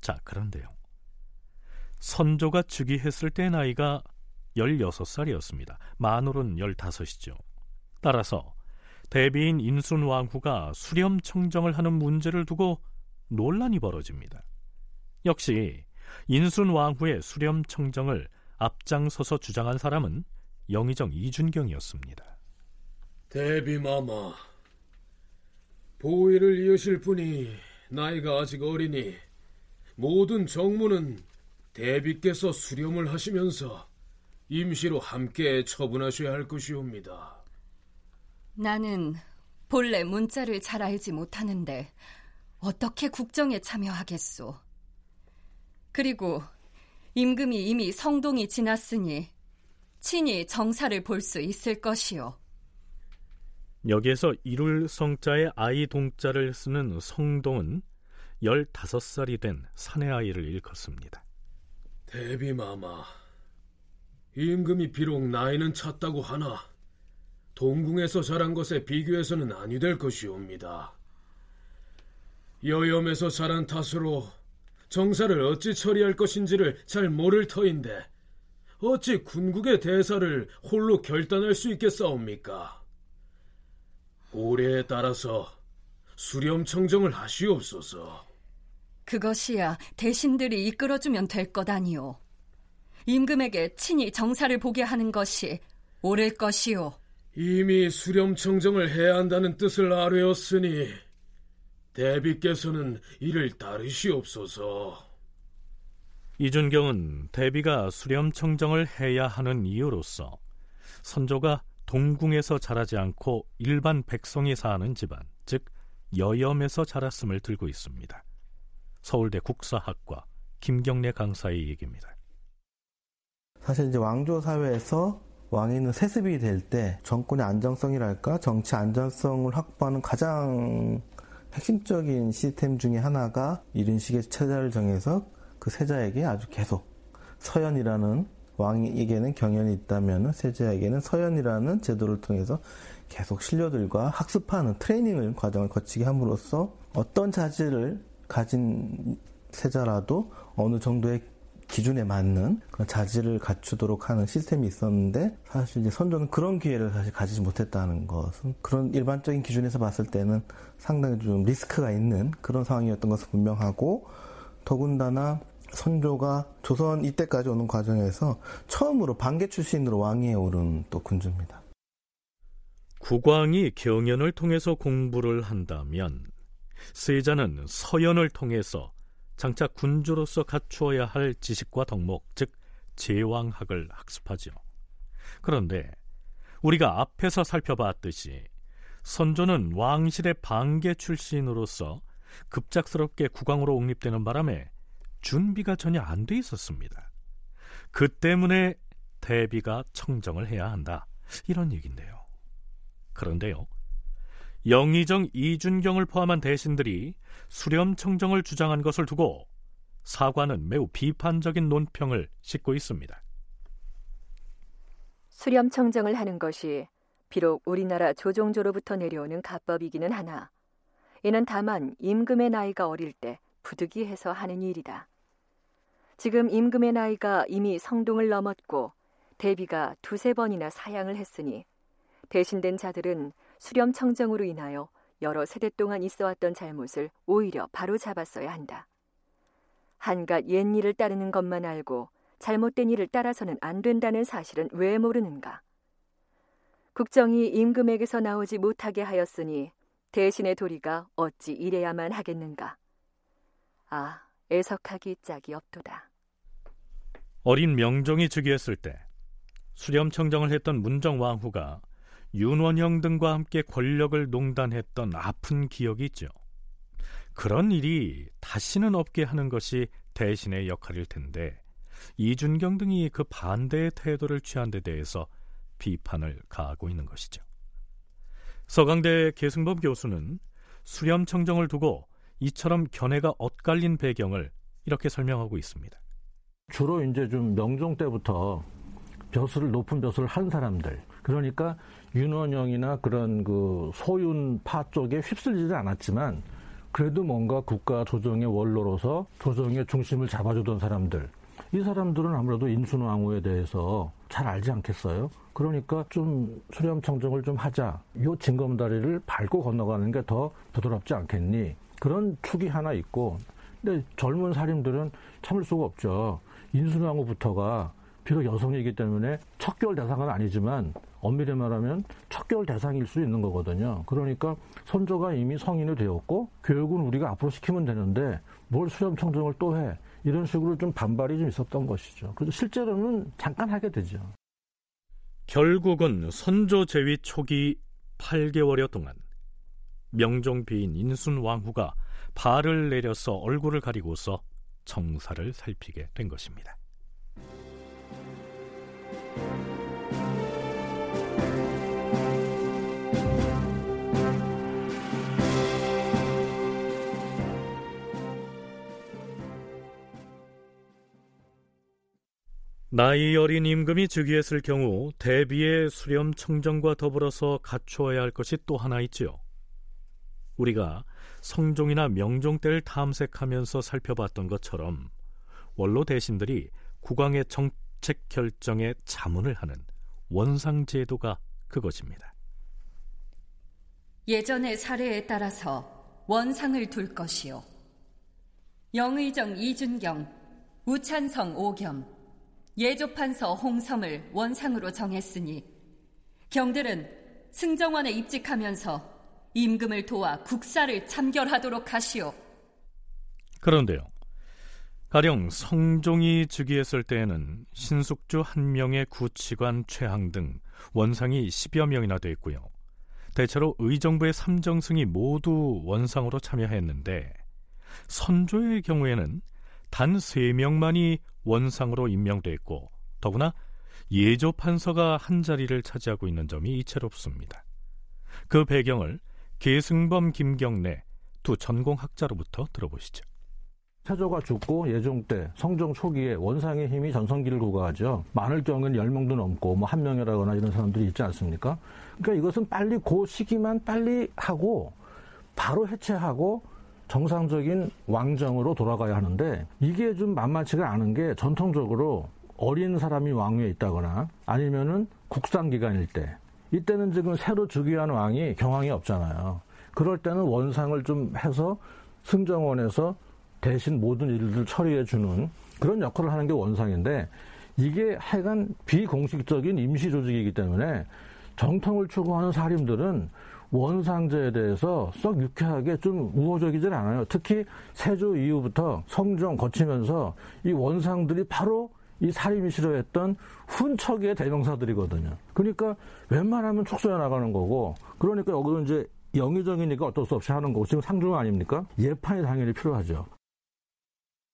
자, 0.00 0.16
그런데요. 0.22 0.64
선조가 1.98 2.62
즉위했을 2.62 3.30
때 3.30 3.50
나이가 3.50 4.00
16살이었습니다. 4.56 5.76
만으로는 5.98 6.54
15이죠. 6.58 7.36
따라서 8.00 8.54
대비인 9.10 9.58
인순 9.58 10.04
왕후가 10.04 10.74
수렴 10.76 11.20
청정을 11.20 11.76
하는 11.76 11.94
문제를 11.94 12.44
두고 12.44 12.80
논란이 13.26 13.80
벌어집니다. 13.80 14.44
역시 15.24 15.84
인순 16.28 16.70
왕후의 16.70 17.22
수렴 17.22 17.64
청정을 17.64 18.28
앞장서서 18.58 19.38
주장한 19.38 19.78
사람은 19.78 20.22
영의정 20.72 21.10
이준경이었습니다. 21.12 22.24
대비마마, 23.28 24.34
보위를 25.98 26.64
이으실 26.64 27.00
분이 27.00 27.54
나이가 27.90 28.40
아직 28.40 28.62
어리니 28.62 29.14
모든 29.94 30.46
정무는 30.46 31.22
대비께서 31.72 32.52
수렴을 32.52 33.12
하시면서 33.12 33.88
임시로 34.48 34.98
함께 34.98 35.64
처분하셔야 35.64 36.32
할 36.32 36.48
것이옵니다. 36.48 37.36
나는 38.54 39.14
본래 39.68 40.04
문자를 40.04 40.60
잘 40.60 40.82
알지 40.82 41.12
못하는데 41.12 41.90
어떻게 42.58 43.08
국정에 43.08 43.58
참여하겠소? 43.58 44.54
그리고 45.90 46.42
임금이 47.14 47.68
이미 47.68 47.92
성동이 47.92 48.48
지났으니 48.48 49.30
친히 50.06 50.44
정사를 50.46 51.02
볼 51.04 51.20
수 51.20 51.40
있을 51.40 51.80
것이오. 51.80 52.34
여기에서 53.88 54.34
이룰 54.44 54.88
성자의 54.88 55.52
아이 55.56 55.86
동자를 55.86 56.52
쓰는 56.52 56.98
성동은 57.00 57.82
15살이 58.42 59.40
된 59.40 59.64
사내 59.74 60.10
아이를 60.10 60.44
일컫습니다. 60.44 61.24
대비마마, 62.06 63.04
임금이 64.36 64.90
비록 64.92 65.22
나이는 65.28 65.72
찼다고 65.72 66.20
하나 66.20 66.60
동궁에서 67.54 68.22
자란 68.22 68.54
것에 68.54 68.84
비교해서는 68.84 69.52
아니 69.52 69.78
될 69.78 69.98
것이옵니다. 69.98 70.92
여염에서 72.64 73.28
자란 73.30 73.66
탓으로 73.66 74.28
정사를 74.88 75.40
어찌 75.42 75.74
처리할 75.74 76.14
것인지를 76.16 76.78
잘 76.86 77.08
모를 77.08 77.46
터인데 77.46 78.11
어찌 78.82 79.18
군국의 79.18 79.80
대사를 79.80 80.48
홀로 80.64 81.00
결단할 81.00 81.54
수 81.54 81.70
있겠사옵니까? 81.72 82.82
올해에 84.32 84.82
따라서 84.86 85.48
수렴 86.16 86.64
청정을 86.64 87.12
하시옵소서. 87.12 88.26
그것이야 89.04 89.78
대신들이 89.96 90.66
이끌어주면 90.68 91.28
될 91.28 91.52
것 91.52 91.68
아니오. 91.68 92.16
임금에게 93.06 93.74
친히 93.76 94.10
정사를 94.10 94.56
보게 94.58 94.82
하는 94.82 95.12
것이 95.12 95.60
옳을 96.02 96.34
것이오. 96.34 96.92
이미 97.36 97.88
수렴 97.88 98.34
청정을 98.34 98.90
해야 98.90 99.14
한다는 99.16 99.56
뜻을 99.56 99.92
아뢰었으니 99.92 100.88
대비께서는 101.94 103.00
이를 103.20 103.50
따르시옵소서. 103.50 105.11
이준경은 106.38 107.28
대비가 107.30 107.90
수렴 107.90 108.32
청정을 108.32 108.86
해야 108.98 109.28
하는 109.28 109.66
이유로서 109.66 110.38
선조가 111.02 111.62
동궁에서 111.86 112.58
자라지 112.58 112.96
않고 112.96 113.46
일반 113.58 114.02
백성이 114.02 114.56
사는 114.56 114.94
집안, 114.94 115.20
즉 115.44 115.64
여염에서 116.16 116.84
자랐음을 116.84 117.40
들고 117.40 117.68
있습니다. 117.68 118.24
서울대 119.02 119.40
국사학과 119.40 120.24
김경래 120.60 121.12
강사의 121.12 121.68
얘기입니다. 121.68 122.08
사실 123.60 123.88
이제 123.88 123.98
왕조 123.98 124.40
사회에서 124.40 125.20
왕위는 125.50 125.92
세습이 125.92 126.38
될 126.38 126.60
때 126.60 126.98
정권의 127.02 127.44
안정성이랄까 127.44 128.38
정치 128.38 128.74
안정성을 128.74 129.54
확보하는 129.54 130.00
가장 130.00 131.02
핵심적인 131.52 132.32
시스템 132.32 132.78
중의 132.78 133.00
하나가 133.00 133.62
이런 133.74 133.98
식의 133.98 134.22
체자를 134.22 134.70
정해서 134.70 135.26
그 135.62 135.70
세자에게 135.70 136.24
아주 136.24 136.48
계속 136.50 136.88
서연이라는 137.38 138.26
왕에게는 138.56 139.34
경연이 139.36 139.72
있다면 139.74 140.32
세자에게는 140.32 140.98
서연이라는 140.98 141.82
제도를 141.82 142.20
통해서 142.20 142.58
계속 143.08 143.42
신료들과 143.42 144.08
학습하는 144.08 144.74
트레이닝을 144.80 145.36
과정을 145.36 145.68
거치게 145.68 146.04
함으로써 146.04 146.74
어떤 146.96 147.30
자질을 147.30 148.02
가진 148.26 149.16
세자라도 149.52 150.32
어느 150.56 150.80
정도의 150.80 151.22
기준에 151.68 152.02
맞는 152.02 152.60
그런 152.72 152.88
자질을 152.88 153.38
갖추도록 153.38 154.10
하는 154.10 154.26
시스템이 154.26 154.66
있었는데 154.66 155.38
사실 155.46 155.82
이제 155.82 155.90
선조는 155.90 156.30
그런 156.30 156.58
기회를 156.58 156.90
사실 156.90 157.12
가지지 157.12 157.40
못했다는 157.40 158.08
것은 158.08 158.56
그런 158.62 158.92
일반적인 158.92 159.44
기준에서 159.44 159.78
봤을 159.78 160.06
때는 160.06 160.42
상당히 160.78 161.20
좀 161.20 161.44
리스크가 161.44 161.92
있는 161.92 162.32
그런 162.40 162.64
상황이었던 162.64 163.08
것은 163.08 163.28
분명하고 163.30 164.06
더군다나 164.64 165.40
선조가 165.72 166.46
조선 166.62 167.04
이때까지 167.04 167.48
오는 167.48 167.66
과정에서 167.66 168.38
처음으로 168.68 169.16
반개 169.16 169.46
출신으로 169.48 169.98
왕위에 169.98 170.34
오른 170.34 170.84
또 170.90 171.00
군주입니다. 171.00 171.62
국왕이 173.00 173.72
경연을 173.74 174.32
통해서 174.32 174.74
공부를 174.74 175.42
한다면 175.42 176.24
세자는 176.92 177.64
서연을 177.68 178.30
통해서 178.30 178.92
장차 179.36 179.66
군주로서 179.66 180.44
갖추어야 180.44 181.06
할 181.06 181.34
지식과 181.40 181.84
덕목, 181.84 182.24
즉 182.34 182.52
제왕학을 182.94 183.88
학습하죠. 183.90 184.52
그런데 185.40 185.90
우리가 186.62 187.00
앞에서 187.00 187.42
살펴봤듯이 187.42 188.44
선조는 189.02 189.72
왕실의 189.74 190.34
반계 190.42 190.94
출신으로서 190.94 192.02
급작스럽게 192.50 193.28
국왕으로 193.28 193.74
옹립되는 193.74 194.22
바람에 194.22 194.70
준비가 195.22 195.76
전혀 195.76 196.00
안 196.00 196.26
돼 196.26 196.36
있었습니다. 196.36 197.10
그 197.90 198.08
때문에 198.08 198.74
대비가 199.20 199.84
청정을 199.92 200.48
해야 200.48 200.70
한다. 200.70 201.06
이런 201.46 201.72
얘기인데요. 201.72 202.20
그런데요. 203.12 203.66
영의정 204.66 205.28
이준경을 205.32 206.06
포함한 206.06 206.40
대신들이 206.40 207.14
수렴 207.48 207.96
청정을 207.96 208.42
주장한 208.42 208.82
것을 208.82 209.06
두고 209.06 209.48
사관은 210.04 210.68
매우 210.68 210.86
비판적인 210.88 211.68
논평을 211.68 212.28
싣고 212.40 212.74
있습니다. 212.74 213.22
수렴 215.28 215.70
청정을 215.70 216.14
하는 216.14 216.38
것이 216.38 216.86
비록 217.28 217.62
우리나라 217.64 218.12
조종조로부터 218.12 218.96
내려오는 218.96 219.42
가법이기는 219.42 220.12
하나 220.12 220.50
이는 221.22 221.44
다만 221.44 221.96
임금의 221.98 222.50
나이가 222.50 222.88
어릴 222.88 223.12
때 223.12 223.38
부득이해서 223.62 224.32
하는 224.32 224.62
일이다. 224.62 225.08
지금 226.22 226.48
임금의 226.48 226.92
나이가 226.92 227.44
이미 227.48 227.80
성동을 227.80 228.28
넘었고 228.28 228.92
대비가 229.38 229.96
두세 230.02 230.34
번이나 230.34 230.70
사양을 230.70 231.16
했으니 231.16 231.66
대신된 232.28 232.76
자들은 232.76 233.32
수렴 233.58 233.92
청정으로 233.92 234.44
인하여 234.44 234.88
여러 235.20 235.44
세대 235.44 235.68
동안 235.70 236.00
있어왔던 236.04 236.54
잘못을 236.54 237.10
오히려 237.26 237.68
바로 237.72 237.98
잡았어야 237.98 238.52
한다. 238.52 238.86
한갓 239.98 240.44
옛 240.46 240.64
일을 240.64 240.94
따르는 240.94 241.32
것만 241.32 241.64
알고 241.64 242.08
잘못된 242.38 242.90
일을 242.90 243.08
따라서는 243.08 243.58
안 243.60 243.82
된다는 243.82 244.22
사실은 244.22 244.68
왜 244.70 244.98
모르는가? 244.98 245.60
국정이 246.92 247.48
임금에게서 247.48 248.20
나오지 248.20 248.58
못하게 248.58 249.02
하였으니 249.02 249.72
대신의 250.12 250.54
도리가 250.54 251.08
어찌 251.16 251.52
이래야만 251.52 252.12
하겠는가? 252.12 252.76
아, 253.90 254.22
애석하기 254.52 255.16
짝이 255.22 255.54
없도다. 255.54 256.11
어린 257.44 257.74
명종이 257.74 258.28
즉위했을 258.28 258.76
때 258.76 258.96
수렴청정을 259.74 260.52
했던 260.52 260.80
문정왕후가 260.80 261.80
윤원영 262.34 263.00
등과 263.00 263.32
함께 263.32 263.62
권력을 263.62 264.30
농단했던 264.30 265.12
아픈 265.14 265.68
기억이 265.68 266.04
있죠. 266.06 266.28
그런 267.34 267.72
일이 267.72 268.28
다시는 268.40 268.94
없게 268.94 269.24
하는 269.24 269.48
것이 269.48 269.88
대신의 270.14 270.68
역할일 270.68 271.06
텐데 271.06 271.60
이준경 272.16 272.78
등이 272.78 273.10
그 273.10 273.24
반대의 273.24 273.90
태도를 273.94 274.40
취한 274.40 274.70
데 274.70 274.80
대해서 274.80 275.26
비판을 275.78 276.40
가하고 276.48 276.88
있는 276.88 277.06
것이죠. 277.06 277.42
서강대 278.66 279.32
계승범 279.34 279.80
교수는 279.80 280.38
수렴청정을 280.84 281.68
두고 281.68 282.06
이처럼 282.40 282.86
견해가 282.90 283.34
엇갈린 283.38 283.96
배경을 283.96 284.50
이렇게 284.84 285.08
설명하고 285.08 285.58
있습니다. 285.58 286.00
주로 286.72 287.04
이제 287.04 287.28
좀 287.28 287.54
명종 287.54 287.96
때부터 287.96 288.62
벼슬을 289.30 289.70
높은 289.70 290.00
벼슬을 290.00 290.26
한 290.26 290.48
사람들 290.48 290.98
그러니까 291.22 291.76
윤원영이나 292.14 292.96
그런 292.96 293.44
그 293.44 293.90
소윤파 293.94 294.86
쪽에 294.90 295.18
휩쓸리지 295.20 295.72
않았지만 295.74 296.42
그래도 296.90 297.22
뭔가 297.22 297.60
국가 297.60 298.04
조정의 298.04 298.46
원로로서 298.46 299.26
조정의 299.38 299.84
중심을 299.86 300.26
잡아주던 300.28 300.78
사람들 300.78 301.28
이 301.72 301.80
사람들은 301.82 302.34
아무래도 302.34 302.66
인순왕후에 302.68 303.42
대해서 303.42 304.10
잘 304.30 304.46
알지 304.46 304.70
않겠어요? 304.72 305.30
그러니까 305.52 306.04
좀 306.08 306.62
수렴 306.72 307.00
청정을 307.02 307.42
좀 307.42 307.56
하자. 307.56 308.00
요 308.22 308.34
징검다리를 308.36 309.20
밟고 309.26 309.62
건너가는 309.62 310.10
게 310.10 310.22
더 310.22 310.50
부드럽지 310.72 311.12
않겠니? 311.14 311.76
그런 312.00 312.36
축이 312.42 312.68
하나 312.68 312.92
있고 312.94 313.36
근데 313.82 314.02
젊은 314.16 314.52
사림들은 314.54 315.10
참을 315.42 315.64
수가 315.64 315.84
없죠. 315.84 316.40
인순왕후부터가 316.72 317.92
비록 318.24 318.44
여성이기 318.44 318.94
때문에 318.94 319.38
척결 319.58 319.94
대상은 319.94 320.28
아니지만 320.30 320.94
엄밀히 321.20 321.54
말하면 321.54 322.04
척결 322.28 322.66
대상일 322.66 323.06
수 323.06 323.20
있는 323.20 323.42
거거든요. 323.42 324.02
그러니까 324.06 324.56
선조가 324.84 325.34
이미 325.34 325.58
성인이 325.58 325.94
되었고 325.96 326.48
교육은 326.64 327.00
우리가 327.00 327.30
앞으로 327.30 327.50
시키면 327.50 327.84
되는데 327.84 328.40
뭘 328.68 328.88
수렴 328.88 329.16
청정을 329.16 329.54
또 329.58 329.76
해. 329.76 329.96
이런 330.24 330.46
식으로 330.46 330.78
좀 330.78 330.92
반발이 330.92 331.38
좀 331.38 331.48
있었던 331.48 331.86
것이죠. 331.86 332.32
그래서 332.36 332.52
실제로는 332.52 333.32
잠깐 333.38 333.68
하게 333.70 333.90
되죠. 333.90 334.20
결국은 335.46 336.30
선조 336.30 336.86
제위 336.86 337.18
초기 337.18 337.76
8개월여 338.18 338.90
동안 338.90 339.14
명종 340.10 340.64
비인 340.64 340.94
인순 340.94 341.38
왕후가 341.38 341.94
발을 342.34 342.90
내려서 342.90 343.34
얼굴을 343.34 343.80
가리고서 343.80 344.40
정사를 344.84 345.52
살피게 345.52 346.08
된 346.14 346.28
것입니다. 346.28 346.76
나이 362.94 363.34
어린 363.36 363.64
임금이 363.64 364.06
즉위했을 364.06 364.60
경우 364.60 365.12
대비의 365.18 365.88
수렴 365.88 366.34
청정과 366.34 366.96
더불어서 366.96 367.58
갖추어야 367.62 368.20
할 368.20 368.30
것이 368.30 368.58
또 368.66 368.76
하나 368.76 369.00
있지요. 369.00 369.41
우리가 370.56 371.04
성종이나 371.40 372.08
명종 372.08 372.58
때를 372.58 372.80
탐색하면서 372.82 373.80
살펴봤던 373.80 374.46
것처럼 374.48 375.10
원로 375.74 376.04
대신들이 376.04 376.68
국왕의 377.00 377.46
정책 377.46 378.28
결정에 378.28 378.94
자문을 379.04 379.54
하는 379.54 379.74
원상 380.28 380.86
제도가 380.86 381.38
그것입니다. 381.68 382.34
예전의 384.28 384.76
사례에 384.76 385.26
따라서 385.26 386.24
원상을 386.28 386.88
둘 386.90 387.14
것이요. 387.14 387.64
영의정 388.94 389.56
이준경, 389.56 390.30
우찬성 390.84 391.56
오겸, 391.56 392.06
예조판서 392.78 393.54
홍섬을 393.54 394.30
원상으로 394.32 394.92
정했으니 394.92 395.64
경들은 396.50 397.10
승정원에 397.50 398.10
입직하면서 398.10 399.11
임금을 399.54 400.06
도와 400.06 400.42
국사를 400.42 401.06
참결하도록 401.06 401.92
하시오. 401.92 402.34
그런데요. 403.60 404.10
가령 405.08 405.50
성종이 405.50 406.46
즉위했을 406.46 407.02
때에는 407.02 407.66
신숙주 407.74 408.42
한 408.44 408.72
명의 408.72 409.04
구치관 409.06 409.84
최항 409.86 410.32
등 410.32 410.58
원상이 410.94 411.48
10여 411.48 411.86
명이나 411.86 412.18
돼 412.18 412.30
있고요. 412.30 412.64
대체로 413.34 413.74
의정부의 413.78 414.32
삼정승이 414.32 415.04
모두 415.04 415.82
원상으로 415.84 416.40
참여했는데 416.40 417.32
선조의 418.08 418.82
경우에는 418.82 419.42
단 419.90 420.16
3명만이 420.16 421.18
원상으로 421.44 422.08
임명됐고 422.08 422.90
더구나 423.20 423.52
예조 424.10 424.52
판서가 424.52 425.18
한 425.18 425.42
자리를 425.42 425.82
차지하고 425.82 426.26
있는 426.26 426.48
점이 426.48 426.78
이채롭습니다. 426.78 427.64
그 428.48 428.64
배경을 428.64 429.18
계승범 429.62 430.32
김경래 430.32 431.04
두 431.44 431.56
전공학자로부터 431.56 432.66
들어보시죠. 432.72 433.24
태조가 434.02 434.40
죽고 434.40 434.92
예종 434.92 435.22
때 435.28 435.52
성종 435.54 435.94
초기에 435.94 436.34
원상의 436.34 436.88
힘이 436.88 437.12
전성기를 437.12 437.60
구가하죠. 437.60 438.24
많을 438.32 438.64
경우는 438.64 438.98
10명도 439.00 439.36
넘고 439.36 439.76
뭐 439.76 439.86
한 439.86 440.02
명이라거나 440.02 440.56
이런 440.56 440.72
사람들이 440.72 441.06
있지 441.06 441.22
않습니까? 441.22 441.78
그러니까 442.20 442.40
이것은 442.40 442.68
빨리 442.68 442.98
그 442.98 443.24
시기만 443.24 443.84
빨리 443.84 444.26
하고 444.34 444.92
바로 445.54 445.86
해체하고 445.86 446.60
정상적인 447.06 447.88
왕정으로 448.08 448.74
돌아가야 448.74 449.14
하는데 449.14 449.64
이게 449.78 450.12
좀 450.16 450.34
만만치가 450.34 450.90
않은 450.90 451.14
게 451.14 451.34
전통적으로 451.36 452.28
어린 452.56 452.98
사람이 452.98 453.30
왕위에 453.30 453.68
있다거나 453.68 454.26
아니면은 454.44 455.06
국상 455.28 455.70
기간일 455.70 456.08
때 456.08 456.34
이때는 456.72 457.12
지금 457.12 457.36
새로 457.36 457.68
즉위한 457.68 458.10
왕이 458.10 458.56
경황이 458.56 458.90
없잖아요. 458.90 459.60
그럴 459.94 460.18
때는 460.18 460.42
원상을 460.42 461.02
좀 461.04 461.32
해서 461.36 461.76
승정원에서 462.24 463.14
대신 463.60 464.00
모든 464.00 464.34
일을 464.34 464.64
처리해 464.64 465.04
주는 465.04 465.48
그런 465.78 466.00
역할을 466.00 466.32
하는 466.32 466.46
게 466.46 466.52
원상인데 466.52 467.28
이게 467.76 468.16
하여간 468.18 468.74
비공식적인 468.86 469.78
임시 469.78 470.10
조직이기 470.10 470.52
때문에 470.54 471.04
정통을 471.56 472.08
추구하는 472.08 472.52
사림들은 472.52 473.28
원상제에 473.70 474.50
대해서 474.52 475.10
썩 475.14 475.40
유쾌하게 475.40 475.96
좀 475.98 476.30
우호적이질 476.34 476.92
않아요. 476.92 477.24
특히 477.26 477.64
세조 477.94 478.36
이후부터 478.36 479.02
성종 479.06 479.56
거치면서 479.56 480.34
이 480.64 480.72
원상들이 480.72 481.44
바로 481.44 481.90
이 482.22 482.30
살인이 482.30 482.70
싫어했던 482.70 483.36
훈척의 483.66 484.36
대명사들이거든요. 484.36 485.36
그러니까 485.52 485.96
웬만하면 486.28 486.84
축소해 486.84 487.18
나가는 487.18 487.52
거고, 487.52 487.96
그러니까 488.18 488.52
여기도 488.52 488.80
이제 488.82 489.06
영의정이니까 489.34 490.06
어쩔 490.06 490.24
수 490.24 490.36
없이 490.36 490.52
하는 490.52 490.72
거고, 490.72 490.86
지금 490.86 491.02
상중 491.02 491.34
아닙니까? 491.34 491.84
예판이 491.98 492.42
당연히 492.42 492.72
필요하죠. 492.72 493.26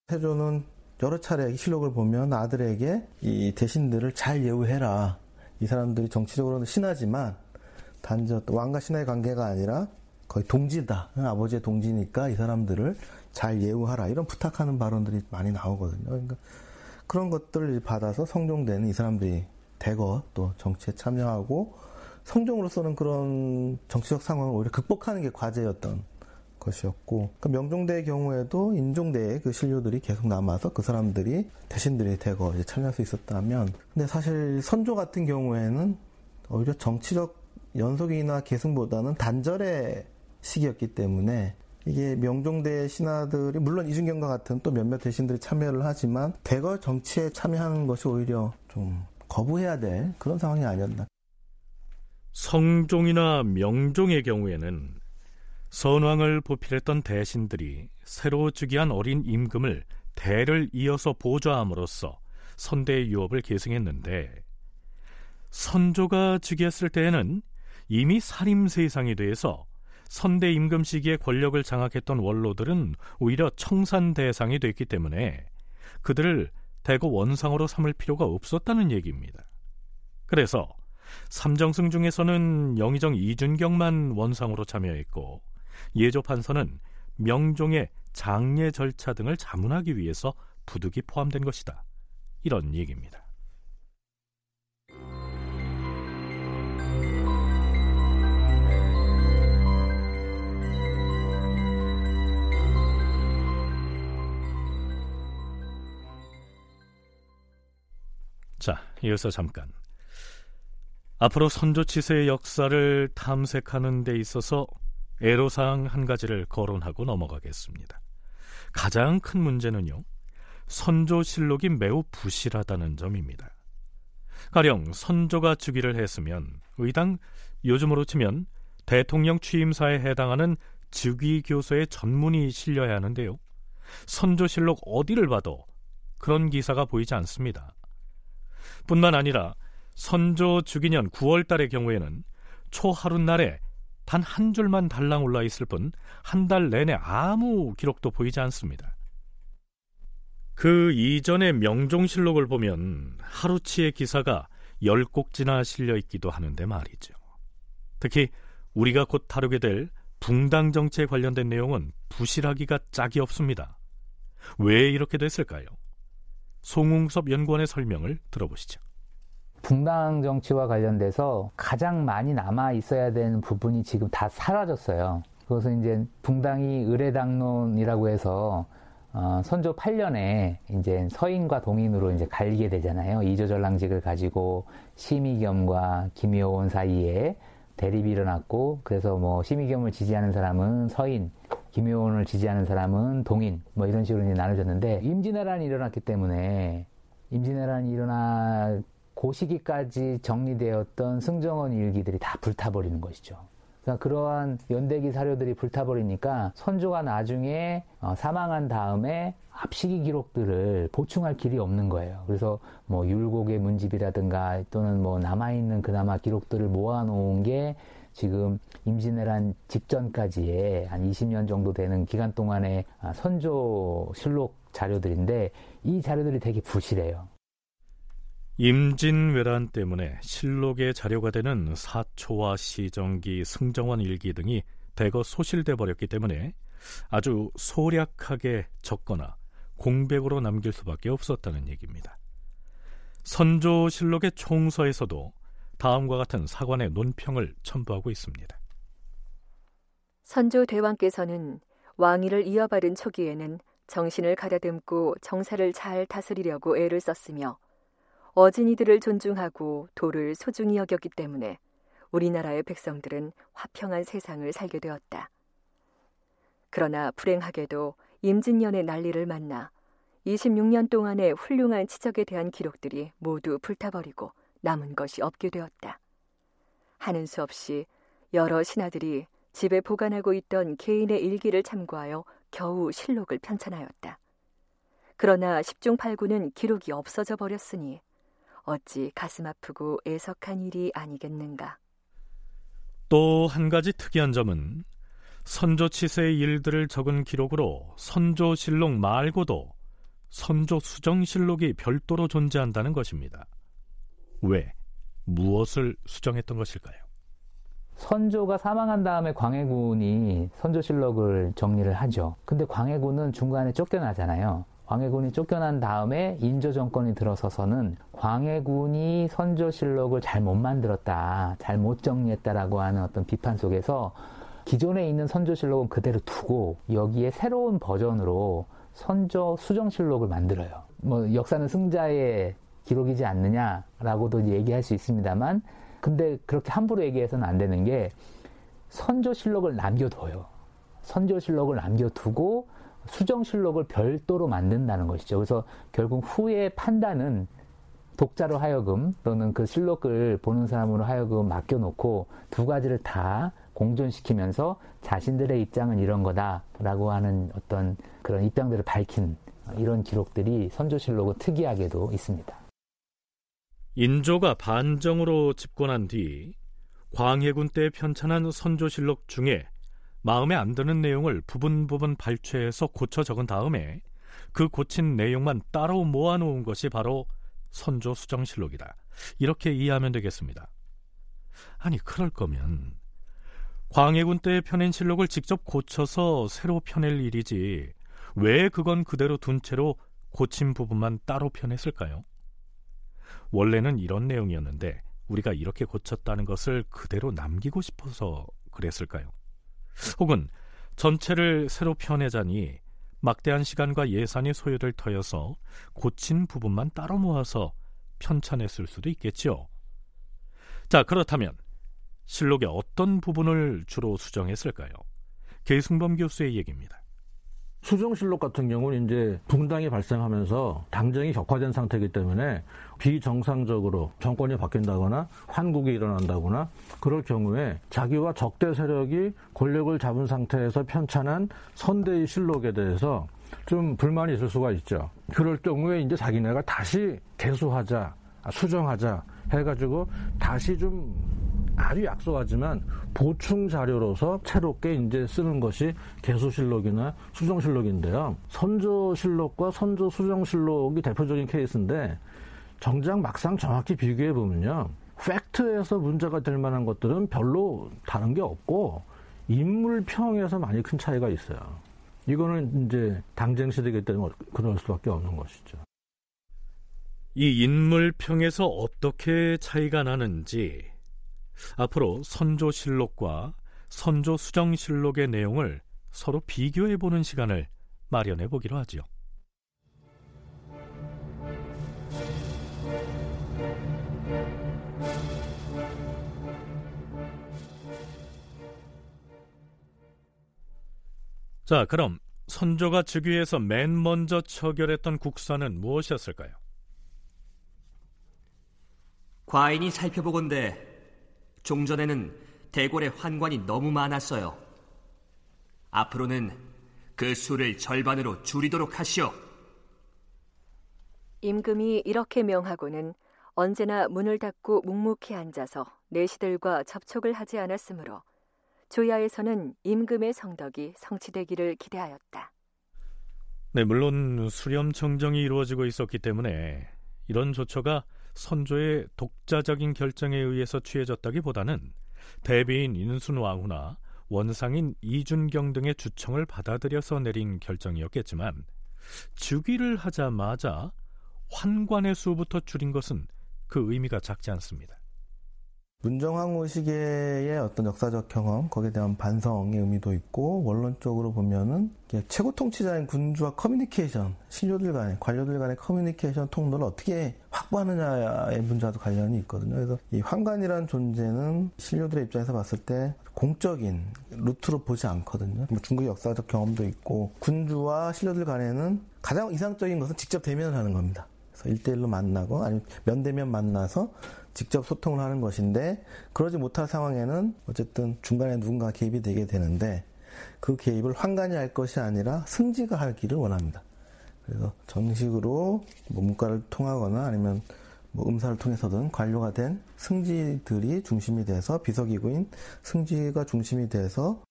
세조는 0.07 0.63
여러 1.03 1.19
차례 1.21 1.55
실록을 1.55 1.93
보면 1.93 2.33
아들에게 2.33 3.07
이 3.21 3.53
대신들을 3.55 4.13
잘 4.13 4.43
예우해라. 4.43 5.17
이 5.59 5.67
사람들이 5.67 6.09
정치적으로는 6.09 6.65
신하지만 6.65 7.35
단지 8.01 8.37
왕과 8.47 8.79
신하의 8.79 9.05
관계가 9.05 9.45
아니라 9.45 9.87
거의 10.27 10.45
동지다. 10.47 11.09
아버지의 11.15 11.61
동지니까 11.61 12.29
이 12.29 12.35
사람들을 12.35 12.95
잘 13.31 13.61
예우하라. 13.61 14.07
이런 14.07 14.25
부탁하는 14.25 14.79
발언들이 14.79 15.21
많이 15.29 15.51
나오거든요. 15.51 16.05
그러니까 16.05 16.35
그런 17.09 17.31
것들을 17.31 17.79
받아서 17.79 18.23
성종되는 18.23 18.87
이 18.87 18.93
사람들이 18.93 19.43
대거 19.79 20.21
또 20.35 20.53
정치에 20.57 20.93
참여하고 20.93 21.73
성종으로서는 22.23 22.95
그런 22.95 23.79
정치적 23.87 24.21
상황을 24.21 24.53
오히려 24.53 24.69
극복하는 24.69 25.23
게 25.23 25.31
과제였던 25.31 26.03
것이었고 26.59 27.31
그러니까 27.39 27.49
명종대의 27.49 28.05
경우에도 28.05 28.75
인종대의 28.75 29.41
그 29.41 29.51
신료들이 29.51 30.01
계속 30.01 30.27
남아서 30.27 30.71
그 30.71 30.83
사람들이 30.83 31.49
대신들이 31.67 32.19
대거 32.19 32.53
참여할 32.63 32.93
수 32.93 33.01
있었다면 33.01 33.73
근데 33.91 34.05
사실 34.05 34.61
선조 34.61 34.93
같은 34.93 35.25
경우에는 35.25 35.97
오히려 36.51 36.73
정치적 36.73 37.35
연속이나 37.75 38.41
계승보다는 38.41 39.15
단절의 39.15 40.05
시기였기 40.41 40.93
때문에 40.93 41.55
이게 41.89 42.15
명종대 42.15 42.87
신하들이 42.87 43.57
물론 43.57 43.87
이준경과 43.89 44.27
같은 44.27 44.59
또 44.61 44.69
몇몇 44.69 44.99
대신들이 44.99 45.39
참여를 45.39 45.83
하지만 45.83 46.33
대거 46.43 46.79
정치에 46.79 47.31
참여하는 47.31 47.87
것이 47.87 48.07
오히려 48.07 48.53
좀 48.67 49.03
거부해야 49.27 49.79
될 49.79 50.13
그런 50.19 50.37
상황이 50.37 50.63
아니었나. 50.63 51.07
성종이나 52.31 53.41
명종의 53.41 54.21
경우에는 54.21 54.99
선왕을 55.71 56.41
보필했던 56.41 57.01
대신들이 57.01 57.89
새로 58.03 58.51
즉위한 58.51 58.91
어린 58.91 59.23
임금을 59.25 59.83
대를 60.13 60.69
이어서 60.71 61.13
보좌함으로써 61.17 62.19
선대의 62.55 63.09
유업을 63.09 63.41
계승했는데 63.41 64.29
선조가 65.49 66.37
즉위했을 66.43 66.89
때에는 66.89 67.41
이미 67.87 68.19
살림 68.19 68.67
세상이 68.67 69.15
돼서 69.15 69.65
선대 70.09 70.51
임금 70.51 70.83
시기에 70.83 71.17
권력을 71.17 71.61
장악했던 71.63 72.19
원로들은 72.19 72.95
오히려 73.19 73.49
청산 73.55 74.13
대상이 74.13 74.59
됐기 74.59 74.85
때문에 74.85 75.45
그들을 76.01 76.49
대거 76.83 77.07
원상으로 77.07 77.67
삼을 77.67 77.93
필요가 77.93 78.25
없었다는 78.25 78.91
얘기입니다. 78.91 79.45
그래서 80.25 80.67
삼정승 81.29 81.91
중에서는 81.91 82.77
영의정 82.79 83.15
이준경만 83.15 84.13
원상으로 84.15 84.65
참여했고 84.65 85.41
예조 85.95 86.23
판서는 86.23 86.79
명종의 87.15 87.89
장례 88.13 88.71
절차 88.71 89.13
등을 89.13 89.37
자문하기 89.37 89.95
위해서 89.95 90.33
부득이 90.65 91.03
포함된 91.03 91.43
것이다. 91.43 91.83
이런 92.43 92.73
얘기입니다. 92.73 93.28
자, 108.59 108.81
이어서 109.01 109.29
잠깐 109.29 109.71
앞으로 111.17 111.49
선조치세의 111.49 112.27
역사를 112.27 113.09
탐색하는 113.15 114.03
데 114.03 114.17
있어서 114.17 114.67
애로사항 115.21 115.85
한 115.85 116.05
가지를 116.05 116.45
거론하고 116.45 117.03
넘어가겠습니다. 117.03 117.99
가장 118.71 119.19
큰 119.19 119.41
문제는요, 119.41 120.03
선조실록이 120.67 121.69
매우 121.69 122.03
부실하다는 122.11 122.97
점입니다. 122.97 123.49
가령 124.51 124.93
선조가 124.93 125.55
즉위를 125.55 125.95
했으면 126.01 126.61
의당 126.77 127.17
요즘으로 127.65 128.05
치면 128.05 128.45
대통령 128.85 129.39
취임사에 129.39 129.99
해당하는 129.99 130.55
즉위 130.91 131.41
교서의 131.41 131.87
전문이 131.87 132.49
실려야 132.51 132.95
하는데요. 132.95 133.37
선조실록 134.05 134.79
어디를 134.85 135.27
봐도 135.27 135.65
그런 136.17 136.49
기사가 136.49 136.85
보이지 136.85 137.13
않습니다. 137.15 137.73
뿐만 138.87 139.15
아니라 139.15 139.53
선조 139.95 140.61
주기년 140.61 141.09
9월 141.09 141.47
달의 141.47 141.69
경우에는 141.69 142.23
초하룻날에 142.71 143.59
단 144.05 144.21
한 144.23 144.53
줄만 144.53 144.89
달랑 144.89 145.23
올라 145.23 145.43
있을 145.43 145.65
뿐 145.65 145.91
한 146.23 146.47
달 146.47 146.69
내내 146.69 146.93
아무 146.93 147.73
기록도 147.75 148.11
보이지 148.11 148.39
않습니다. 148.39 148.95
그 150.55 150.91
이전의 150.91 151.53
명종실록을 151.53 152.47
보면 152.47 153.17
하루치의 153.21 153.93
기사가 153.93 154.47
열 154.83 155.05
꼭지나 155.05 155.63
실려 155.63 155.95
있기도 155.97 156.29
하는데 156.29 156.65
말이죠. 156.65 157.13
특히 157.99 158.29
우리가 158.73 159.05
곧 159.05 159.25
다루게 159.27 159.59
될 159.59 159.89
붕당 160.19 160.71
정치에 160.71 161.05
관련된 161.05 161.47
내용은 161.49 161.91
부실하기가 162.09 162.79
짝이 162.91 163.19
없습니다. 163.19 163.77
왜 164.57 164.89
이렇게 164.89 165.17
됐을까요? 165.17 165.65
송웅섭 166.61 167.31
연구원의 167.31 167.67
설명을 167.67 168.19
들어보시죠. 168.31 168.81
붕당 169.61 170.21
정치와 170.21 170.67
관련돼서 170.67 171.51
가장 171.55 172.05
많이 172.05 172.33
남아 172.33 172.73
있어야 172.73 173.11
되는 173.11 173.41
부분이 173.41 173.83
지금 173.83 174.09
다 174.09 174.29
사라졌어요. 174.29 175.23
그것은 175.47 175.79
이제 175.79 176.05
붕당이 176.21 176.83
의례당론이라고 176.83 178.09
해서 178.09 178.65
어, 179.11 179.41
선조 179.43 179.75
8년에 179.75 180.57
이제 180.69 181.07
서인과 181.11 181.61
동인으로 181.61 182.11
이제 182.11 182.27
갈리게 182.27 182.69
되잖아요. 182.69 183.23
이조전랑직을 183.23 184.01
가지고 184.01 184.65
심의겸과 184.95 186.11
김효원 186.13 186.69
사이에 186.69 187.35
대립이 187.79 188.11
일어났고 188.11 188.81
그래서 188.83 189.17
뭐 189.17 189.41
심의겸을 189.41 189.93
지지하는 189.93 190.33
사람은 190.33 190.89
서인, 190.89 191.31
김효원을 191.71 192.25
지지하는 192.25 192.65
사람은 192.65 193.23
동인 193.23 193.63
뭐 193.73 193.87
이런 193.87 194.03
식으로 194.03 194.25
이제 194.25 194.33
나눠졌는데 194.33 194.99
임진왜란이 195.01 195.65
일어났기 195.65 196.01
때문에 196.01 196.85
임진왜란이 197.31 197.89
일어나 197.89 198.81
그 199.15 199.31
시기까지 199.31 200.19
정리되었던 200.21 201.21
승정원 201.21 201.71
일기들이 201.71 202.19
다 202.19 202.37
불타버리는 202.41 202.99
것이죠. 202.99 203.37
그러니까 203.81 204.03
그러한 204.03 204.57
연대기 204.69 205.11
사료들이 205.11 205.53
불타버리니까 205.55 206.51
선조가 206.55 207.01
나중에 207.01 207.83
어, 208.01 208.15
사망한 208.15 208.67
다음에 208.67 209.35
합시기 209.49 210.03
기록들을 210.03 210.89
보충할 210.91 211.35
길이 211.35 211.57
없는 211.57 211.89
거예요. 211.89 212.23
그래서 212.27 212.59
뭐 212.85 213.07
율곡의 213.07 213.59
문집이라든가 213.59 214.63
또는 214.71 215.01
뭐 215.01 215.19
남아있는 215.19 215.81
그나마 215.81 216.17
기록들을 216.17 216.67
모아놓은 216.67 217.43
게 217.43 217.75
지금 218.13 218.59
임진왜란 218.85 219.55
직전까지의 219.67 220.87
한 220.87 221.09
20년 221.09 221.47
정도 221.47 221.73
되는 221.73 222.05
기간 222.05 222.33
동안의 222.33 222.85
아, 222.99 223.13
선조 223.13 224.11
실록 224.15 224.55
자료들인데 224.71 225.51
이 225.83 226.01
자료들이 226.01 226.39
되게 226.39 226.61
부실해요. 226.61 227.28
임진왜란 228.61 229.69
때문에 229.69 230.19
실록의 230.21 230.93
자료가 230.93 231.31
되는 231.31 231.73
사초와 231.75 232.57
시정기, 232.57 233.45
승정원 233.45 234.01
일기 234.01 234.33
등이 234.33 234.63
대거 234.95 235.23
소실돼 235.23 235.75
버렸기 235.75 236.07
때문에 236.07 236.53
아주 237.09 237.51
소략하게 237.55 238.67
적거나 238.81 239.37
공백으로 239.77 240.41
남길 240.41 240.73
수밖에 240.73 241.07
없었다는 241.07 241.69
얘기입니다. 241.69 242.17
선조 243.23 243.87
실록의 243.87 244.33
총서에서도 244.33 245.31
다음과 245.77 246.17
같은 246.17 246.45
사관의 246.45 246.89
논평을 246.89 247.55
첨부하고 247.63 248.11
있습니다. 248.11 248.59
선조 250.23 250.65
대왕께서는 250.65 251.61
왕위를 251.95 252.45
이어받은 252.45 252.95
초기에는 252.95 253.59
정신을 253.87 254.35
가다듬고 254.35 255.15
정사를 255.21 255.71
잘 255.71 256.05
다스리려고 256.05 256.77
애를 256.77 256.99
썼으며 256.99 257.57
어진이들을 258.33 258.99
존중하고 258.99 259.87
도를 259.95 260.35
소중히 260.35 260.77
여겼기 260.77 261.09
때문에 261.09 261.57
우리나라의 262.11 262.63
백성들은 262.63 263.31
화평한 263.53 264.03
세상을 264.03 264.51
살게 264.53 264.79
되었다. 264.79 265.29
그러나 266.69 267.11
불행하게도 267.11 267.95
임진년의 268.21 268.83
난리를 268.83 269.25
만나 269.25 269.71
26년 270.25 270.89
동안의 270.89 271.33
훌륭한 271.33 271.87
치적에 271.87 272.23
대한 272.23 272.51
기록들이 272.51 273.11
모두 273.17 273.57
불타버리고 273.59 274.31
남은 274.61 274.95
것이 274.95 275.21
없게 275.21 275.49
되었다. 275.49 275.99
하는 276.97 277.25
수 277.25 277.41
없이 277.41 277.85
여러 278.33 278.61
신하들이 278.61 279.25
집에 279.53 279.81
보관하고 279.81 280.33
있던 280.33 280.77
개인의 280.77 281.23
일기를 281.23 281.63
참고하여 281.63 282.23
겨우 282.51 282.91
실록을 282.91 283.39
편찬하였다. 283.39 284.19
그러나 285.17 285.61
10중 285.61 285.97
8구는 285.97 286.53
기록이 286.53 286.91
없어져 286.91 287.35
버렸으니 287.35 288.01
어찌 288.63 289.11
가슴 289.15 289.45
아프고 289.47 289.99
애석한 290.07 290.63
일이 290.65 290.91
아니겠는가. 290.93 291.77
또 293.09 293.47
한 293.47 293.69
가지 293.69 293.91
특이한 293.93 294.31
점은 294.33 294.83
선조 295.45 295.89
치세의 295.89 296.37
일들을 296.37 296.87
적은 296.87 297.23
기록으로 297.23 297.93
선조실록 297.97 298.91
말고도 298.91 299.73
선조 300.29 300.79
수정실록이 300.79 301.73
별도로 301.73 302.27
존재한다는 302.27 302.93
것입니다. 302.93 303.45
왜? 304.41 304.73
무엇을 305.25 305.95
수정했던 306.05 306.57
것일까요? 306.57 306.95
선조가 307.95 308.57
사망한 308.59 309.03
다음에 309.03 309.33
광해군이 309.33 310.49
선조실록을 310.57 311.53
정리를 311.55 311.91
하죠. 311.93 312.35
근데 312.45 312.63
광해군은 312.65 313.33
중간에 313.33 313.71
쫓겨나잖아요. 313.73 314.65
광해군이 314.89 315.33
쫓겨난 315.33 315.79
다음에 315.79 316.35
인조 316.41 316.73
정권이 316.73 317.13
들어서서는 317.13 317.95
광해군이 318.11 319.27
선조실록을 319.29 320.19
잘 320.19 320.41
못 320.41 320.55
만들었다, 320.55 321.57
잘 321.59 321.77
못 321.77 322.01
정리했다라고 322.01 322.81
하는 322.81 323.03
어떤 323.03 323.23
비판 323.23 323.55
속에서 323.55 324.13
기존에 324.65 325.07
있는 325.07 325.27
선조실록은 325.27 325.89
그대로 325.89 326.19
두고 326.25 326.77
여기에 326.91 327.29
새로운 327.29 327.77
버전으로 327.77 328.65
선조 328.93 329.55
수정실록을 329.59 330.27
만들어요. 330.27 330.81
뭐 331.03 331.31
역사는 331.35 331.67
승자의 331.67 332.55
기록이지 332.85 333.25
않느냐라고도 333.25 334.47
얘기할 334.47 334.81
수 334.81 334.95
있습니다만 334.95 335.61
근데 336.01 336.39
그렇게 336.47 336.71
함부로 336.71 337.03
얘기해서는 337.03 337.47
안 337.47 337.59
되는 337.59 337.83
게 337.83 338.09
선조실록을 338.89 339.75
남겨둬요. 339.75 340.45
선조실록을 341.03 341.75
남겨두고 341.75 342.78
수정실록을 343.07 343.85
별도로 343.85 344.47
만든다는 344.47 345.07
것이죠. 345.07 345.37
그래서 345.37 345.63
결국 345.91 346.23
후의 346.25 346.71
판단은 346.71 347.47
독자로 348.17 348.57
하여금 348.57 349.15
또는 349.23 349.53
그 349.53 349.65
실록을 349.65 350.39
보는 350.41 350.67
사람으로 350.67 351.05
하여금 351.05 351.47
맡겨놓고 351.47 352.27
두 352.49 352.65
가지를 352.65 352.97
다 352.99 353.53
공존시키면서 353.73 354.77
자신들의 355.01 355.61
입장은 355.61 355.99
이런 355.99 356.21
거다라고 356.21 357.11
하는 357.11 357.49
어떤 357.55 357.95
그런 358.21 358.43
입장들을 358.43 358.83
밝힌 358.83 359.37
이런 359.77 360.03
기록들이 360.03 360.69
선조실록은 360.69 361.35
특이하게도 361.39 362.11
있습니다. 362.11 362.59
인조가 363.95 364.55
반정으로 364.55 365.53
집권한 365.53 366.07
뒤 366.07 366.53
광해군 367.15 367.69
때 367.69 367.89
편찬한 367.89 368.51
선조실록 368.51 369.27
중에 369.27 369.65
마음에 370.21 370.55
안 370.55 370.75
드는 370.75 371.01
내용을 371.01 371.41
부분 371.41 371.87
부분 371.87 372.15
발췌해서 372.15 372.87
고쳐 372.87 373.23
적은 373.23 373.45
다음에 373.45 374.01
그 374.51 374.67
고친 374.67 375.15
내용만 375.15 375.61
따로 375.71 376.03
모아놓은 376.03 376.63
것이 376.63 376.89
바로 376.89 377.25
선조 377.71 378.13
수정실록이다. 378.13 378.95
이렇게 379.37 379.71
이해하면 379.71 380.11
되겠습니다. 380.11 380.69
아니 381.77 381.97
그럴 381.97 382.29
거면 382.29 382.97
광해군 383.89 384.39
때 384.39 384.61
펴낸 384.61 384.91
실록을 384.91 385.27
직접 385.27 385.63
고쳐서 385.65 386.47
새로 386.47 386.79
펴낼 386.79 387.19
일이지 387.21 387.91
왜 388.35 388.69
그건 388.69 389.03
그대로 389.03 389.37
둔 389.37 389.61
채로 389.61 389.95
고친 390.31 390.73
부분만 390.73 391.19
따로 391.25 391.49
펴냈을까요? 391.49 392.23
원래는 393.51 393.97
이런 393.97 394.27
내용이었는데 394.27 395.01
우리가 395.27 395.53
이렇게 395.53 395.85
고쳤다는 395.85 396.45
것을 396.45 396.83
그대로 396.89 397.31
남기고 397.31 397.81
싶어서 397.81 398.45
그랬을까요? 398.71 399.31
혹은 400.19 400.49
전체를 400.95 401.69
새로 401.69 401.93
펴내자니 401.93 402.79
막대한 403.21 403.63
시간과 403.63 404.09
예산이 404.09 404.53
소요될 404.53 404.93
터여서 404.93 405.55
고친 405.93 406.47
부분만 406.47 406.91
따로 406.93 407.17
모아서 407.17 407.73
편찬했을 408.19 408.87
수도 408.87 409.09
있겠죠. 409.09 409.67
자, 410.87 411.03
그렇다면 411.03 411.57
실록의 412.25 412.69
어떤 412.71 413.21
부분을 413.21 413.85
주로 413.87 414.17
수정했을까요? 414.17 414.91
계승범 415.65 416.17
교수의 416.17 416.55
얘기입니다. 416.55 417.01
수정실록 417.81 418.39
같은 418.39 418.67
경우는 418.67 419.05
이제 419.05 419.39
붕당이 419.47 419.89
발생하면서 419.89 420.85
당정이 420.91 421.33
격화된 421.33 421.71
상태이기 421.71 422.09
때문에 422.09 422.61
비정상적으로 422.97 424.11
정권이 424.19 424.57
바뀐다거나 424.57 425.27
환국이 425.47 425.91
일어난다거나 425.91 426.69
그럴 426.99 427.21
경우에 427.21 427.79
자기와 427.89 428.33
적대 428.33 428.73
세력이 428.73 429.31
권력을 429.53 429.97
잡은 429.97 430.27
상태에서 430.27 430.83
편찬한 430.83 431.47
선대의 431.75 432.27
실록에 432.27 432.71
대해서 432.71 433.27
좀 433.65 433.95
불만이 433.95 434.35
있을 434.35 434.49
수가 434.49 434.71
있죠. 434.71 435.09
그럴 435.33 435.57
경우에 435.57 436.01
이제 436.01 436.15
자기네가 436.15 436.61
다시 436.63 437.17
개수하자, 437.37 438.13
수정하자 438.51 439.23
해가지고 439.53 440.07
다시 440.37 440.77
좀 440.77 441.15
아주 441.79 442.03
약소하지만 442.03 442.83
보충 443.13 443.67
자료로서 443.69 444.39
새롭게 444.43 444.95
이제 444.95 445.25
쓰는 445.25 445.59
것이 445.59 445.93
개수실록이나 446.21 447.15
수정실록인데요. 447.33 448.35
선조실록과 448.49 449.71
선조 449.71 450.09
수정실록이 450.09 451.01
대표적인 451.01 451.47
케이스인데 451.47 452.17
정작 452.79 453.19
막상 453.19 453.57
정확히 453.57 453.95
비교해 453.95 454.33
보면요. 454.33 454.89
팩트에서 455.17 455.97
문제가 455.97 456.39
될 456.41 456.57
만한 456.57 456.85
것들은 456.85 457.27
별로 457.27 457.89
다른 458.05 458.33
게 458.33 458.41
없고 458.41 459.03
인물평에서 459.47 460.59
많이 460.59 460.81
큰 460.81 460.97
차이가 460.97 461.29
있어요. 461.29 461.59
이거는 462.27 462.85
이제 462.85 463.21
당쟁 463.35 463.71
시대이기 463.71 464.03
때문에 464.05 464.33
그럴 464.53 464.77
수밖에 464.77 465.09
없는 465.09 465.35
것이죠. 465.35 465.77
이 467.35 467.63
인물평에서 467.63 468.65
어떻게 468.65 469.57
차이가 469.57 470.03
나는지 470.03 470.88
앞으로 471.77 472.23
선조실록과 472.23 473.53
선조수정실록의 473.89 475.27
내용을 475.27 475.81
서로 476.11 476.41
비교해 476.41 476.97
보는 476.97 477.23
시간을 477.23 477.67
마련해 478.09 478.47
보기로 478.47 478.77
하죠. 478.77 479.01
자, 491.65 491.85
그럼 491.85 492.17
선조가 492.47 493.03
즉위해서 493.03 493.59
맨 493.59 494.01
먼저 494.01 494.41
처결했던 494.41 495.19
국사는 495.19 495.79
무엇이었을까요? 495.79 496.49
과인이 499.45 499.91
살펴보건대 499.91 500.88
종전에는 501.63 502.35
대궐의 502.71 503.09
환관이 503.09 503.65
너무 503.65 503.91
많았어요. 503.91 504.57
앞으로는 505.91 506.51
그 507.15 507.35
수를 507.35 507.77
절반으로 507.77 508.43
줄이도록 508.43 508.99
하시오. 508.99 509.31
임금이 511.41 512.03
이렇게 512.05 512.43
명하고는 512.43 513.13
언제나 513.53 514.07
문을 514.07 514.39
닫고 514.39 514.81
묵묵히 514.85 515.35
앉아서 515.35 515.85
내시들과 516.09 516.83
접촉을 516.83 517.33
하지 517.33 517.59
않았으므로 517.59 518.21
조야에서는 518.89 519.75
임금의 519.83 520.33
성덕이 520.33 520.93
성취되기를 520.97 521.75
기대하였다. 521.75 522.51
네, 523.71 523.83
물론 523.83 524.49
수렴 524.49 524.91
청정이 524.91 525.41
이루어지고 525.41 525.85
있었기 525.85 526.19
때문에 526.19 526.87
이런 527.27 527.53
조처가 527.53 528.03
선조의 528.39 529.07
독자적인 529.17 529.93
결정에 529.93 530.37
의해서 530.37 530.79
취해졌다기보다는 530.79 531.93
대비인 532.41 532.95
인순 532.95 533.37
왕후나 533.37 533.97
원상인 534.29 534.95
이준경 535.01 535.73
등의 535.73 535.95
주청을 535.95 536.45
받아들여서 536.45 537.19
내린 537.19 537.59
결정이었겠지만 537.59 538.63
즉위를 539.35 539.97
하자마자 539.97 540.93
환관의 541.51 542.15
수부터 542.15 542.61
줄인 542.61 542.91
것은 542.93 543.27
그 543.67 543.91
의미가 543.91 544.21
작지 544.21 544.51
않습니다. 544.51 544.98
문정왕후 546.01 546.65
시기의 546.65 547.59
어떤 547.59 547.87
역사적 547.87 548.29
경험, 548.29 548.69
거기에 548.69 548.93
대한 548.93 549.17
반성의 549.17 549.81
의미도 549.81 550.13
있고, 550.13 550.63
원론적으로 550.63 551.33
보면은 551.33 551.91
최고 552.29 552.53
통치자인 552.53 553.05
군주와 553.05 553.55
커뮤니케이션, 553.55 554.33
신료들 554.47 554.93
간의, 554.93 555.17
관료들 555.19 555.59
간의 555.59 555.75
커뮤니케이션 555.75 556.47
통로를 556.51 556.85
어떻게 556.85 557.35
확보하느냐의 557.49 558.61
문제와도 558.61 558.97
관련이 558.97 559.39
있거든요. 559.39 559.75
그래서 559.75 559.97
이 560.11 560.21
환관이라는 560.21 560.87
존재는 560.87 561.71
신료들의 561.75 562.23
입장에서 562.23 562.53
봤을 562.53 562.77
때 562.77 563.13
공적인 563.33 564.01
루트로 564.31 564.85
보지 564.85 565.05
않거든요. 565.05 565.67
뭐 565.69 565.79
중국 565.81 566.05
역사적 566.05 566.47
경험도 566.47 566.85
있고, 566.85 567.33
군주와 567.39 568.13
신료들 568.13 568.45
간에는 568.45 569.01
가장 569.21 569.51
이상적인 569.51 569.99
것은 569.99 570.15
직접 570.15 570.41
대면을 570.43 570.77
하는 570.77 570.93
겁니다. 570.93 571.27
그래서 571.51 571.75
1대1로 571.75 572.07
만나고, 572.07 572.63
아니면 572.63 572.85
면대면 573.03 573.51
만나서 573.51 574.09
직접 574.59 574.85
소통을 574.85 575.21
하는 575.21 575.39
것인데 575.39 576.03
그러지 576.33 576.57
못할 576.57 576.85
상황에는 576.85 577.55
어쨌든 577.67 578.17
중간에 578.21 578.59
누군가 578.59 578.91
개입이 578.91 579.21
되게 579.21 579.47
되는데 579.47 580.03
그 580.59 580.75
개입을 580.75 581.13
환관이 581.13 581.55
할 581.55 581.73
것이 581.73 582.01
아니라 582.01 582.43
승지가 582.45 582.97
하기를 582.97 583.37
원합니다. 583.37 583.81
그래서 584.45 584.73
정식으로 584.85 585.85
뭐 586.09 586.23
문과를 586.25 586.63
통하거나 586.69 587.27
아니면 587.27 587.61
뭐 588.11 588.27
음사를 588.27 588.57
통해서든 588.57 589.13
관료가 589.13 589.53
된 589.53 589.81
승지들이 589.95 591.03
중심이 591.03 591.45
돼서 591.45 591.81
비서기구인 591.81 592.49
승지가 592.83 593.45
중심이 593.45 593.87
돼서 593.87 594.43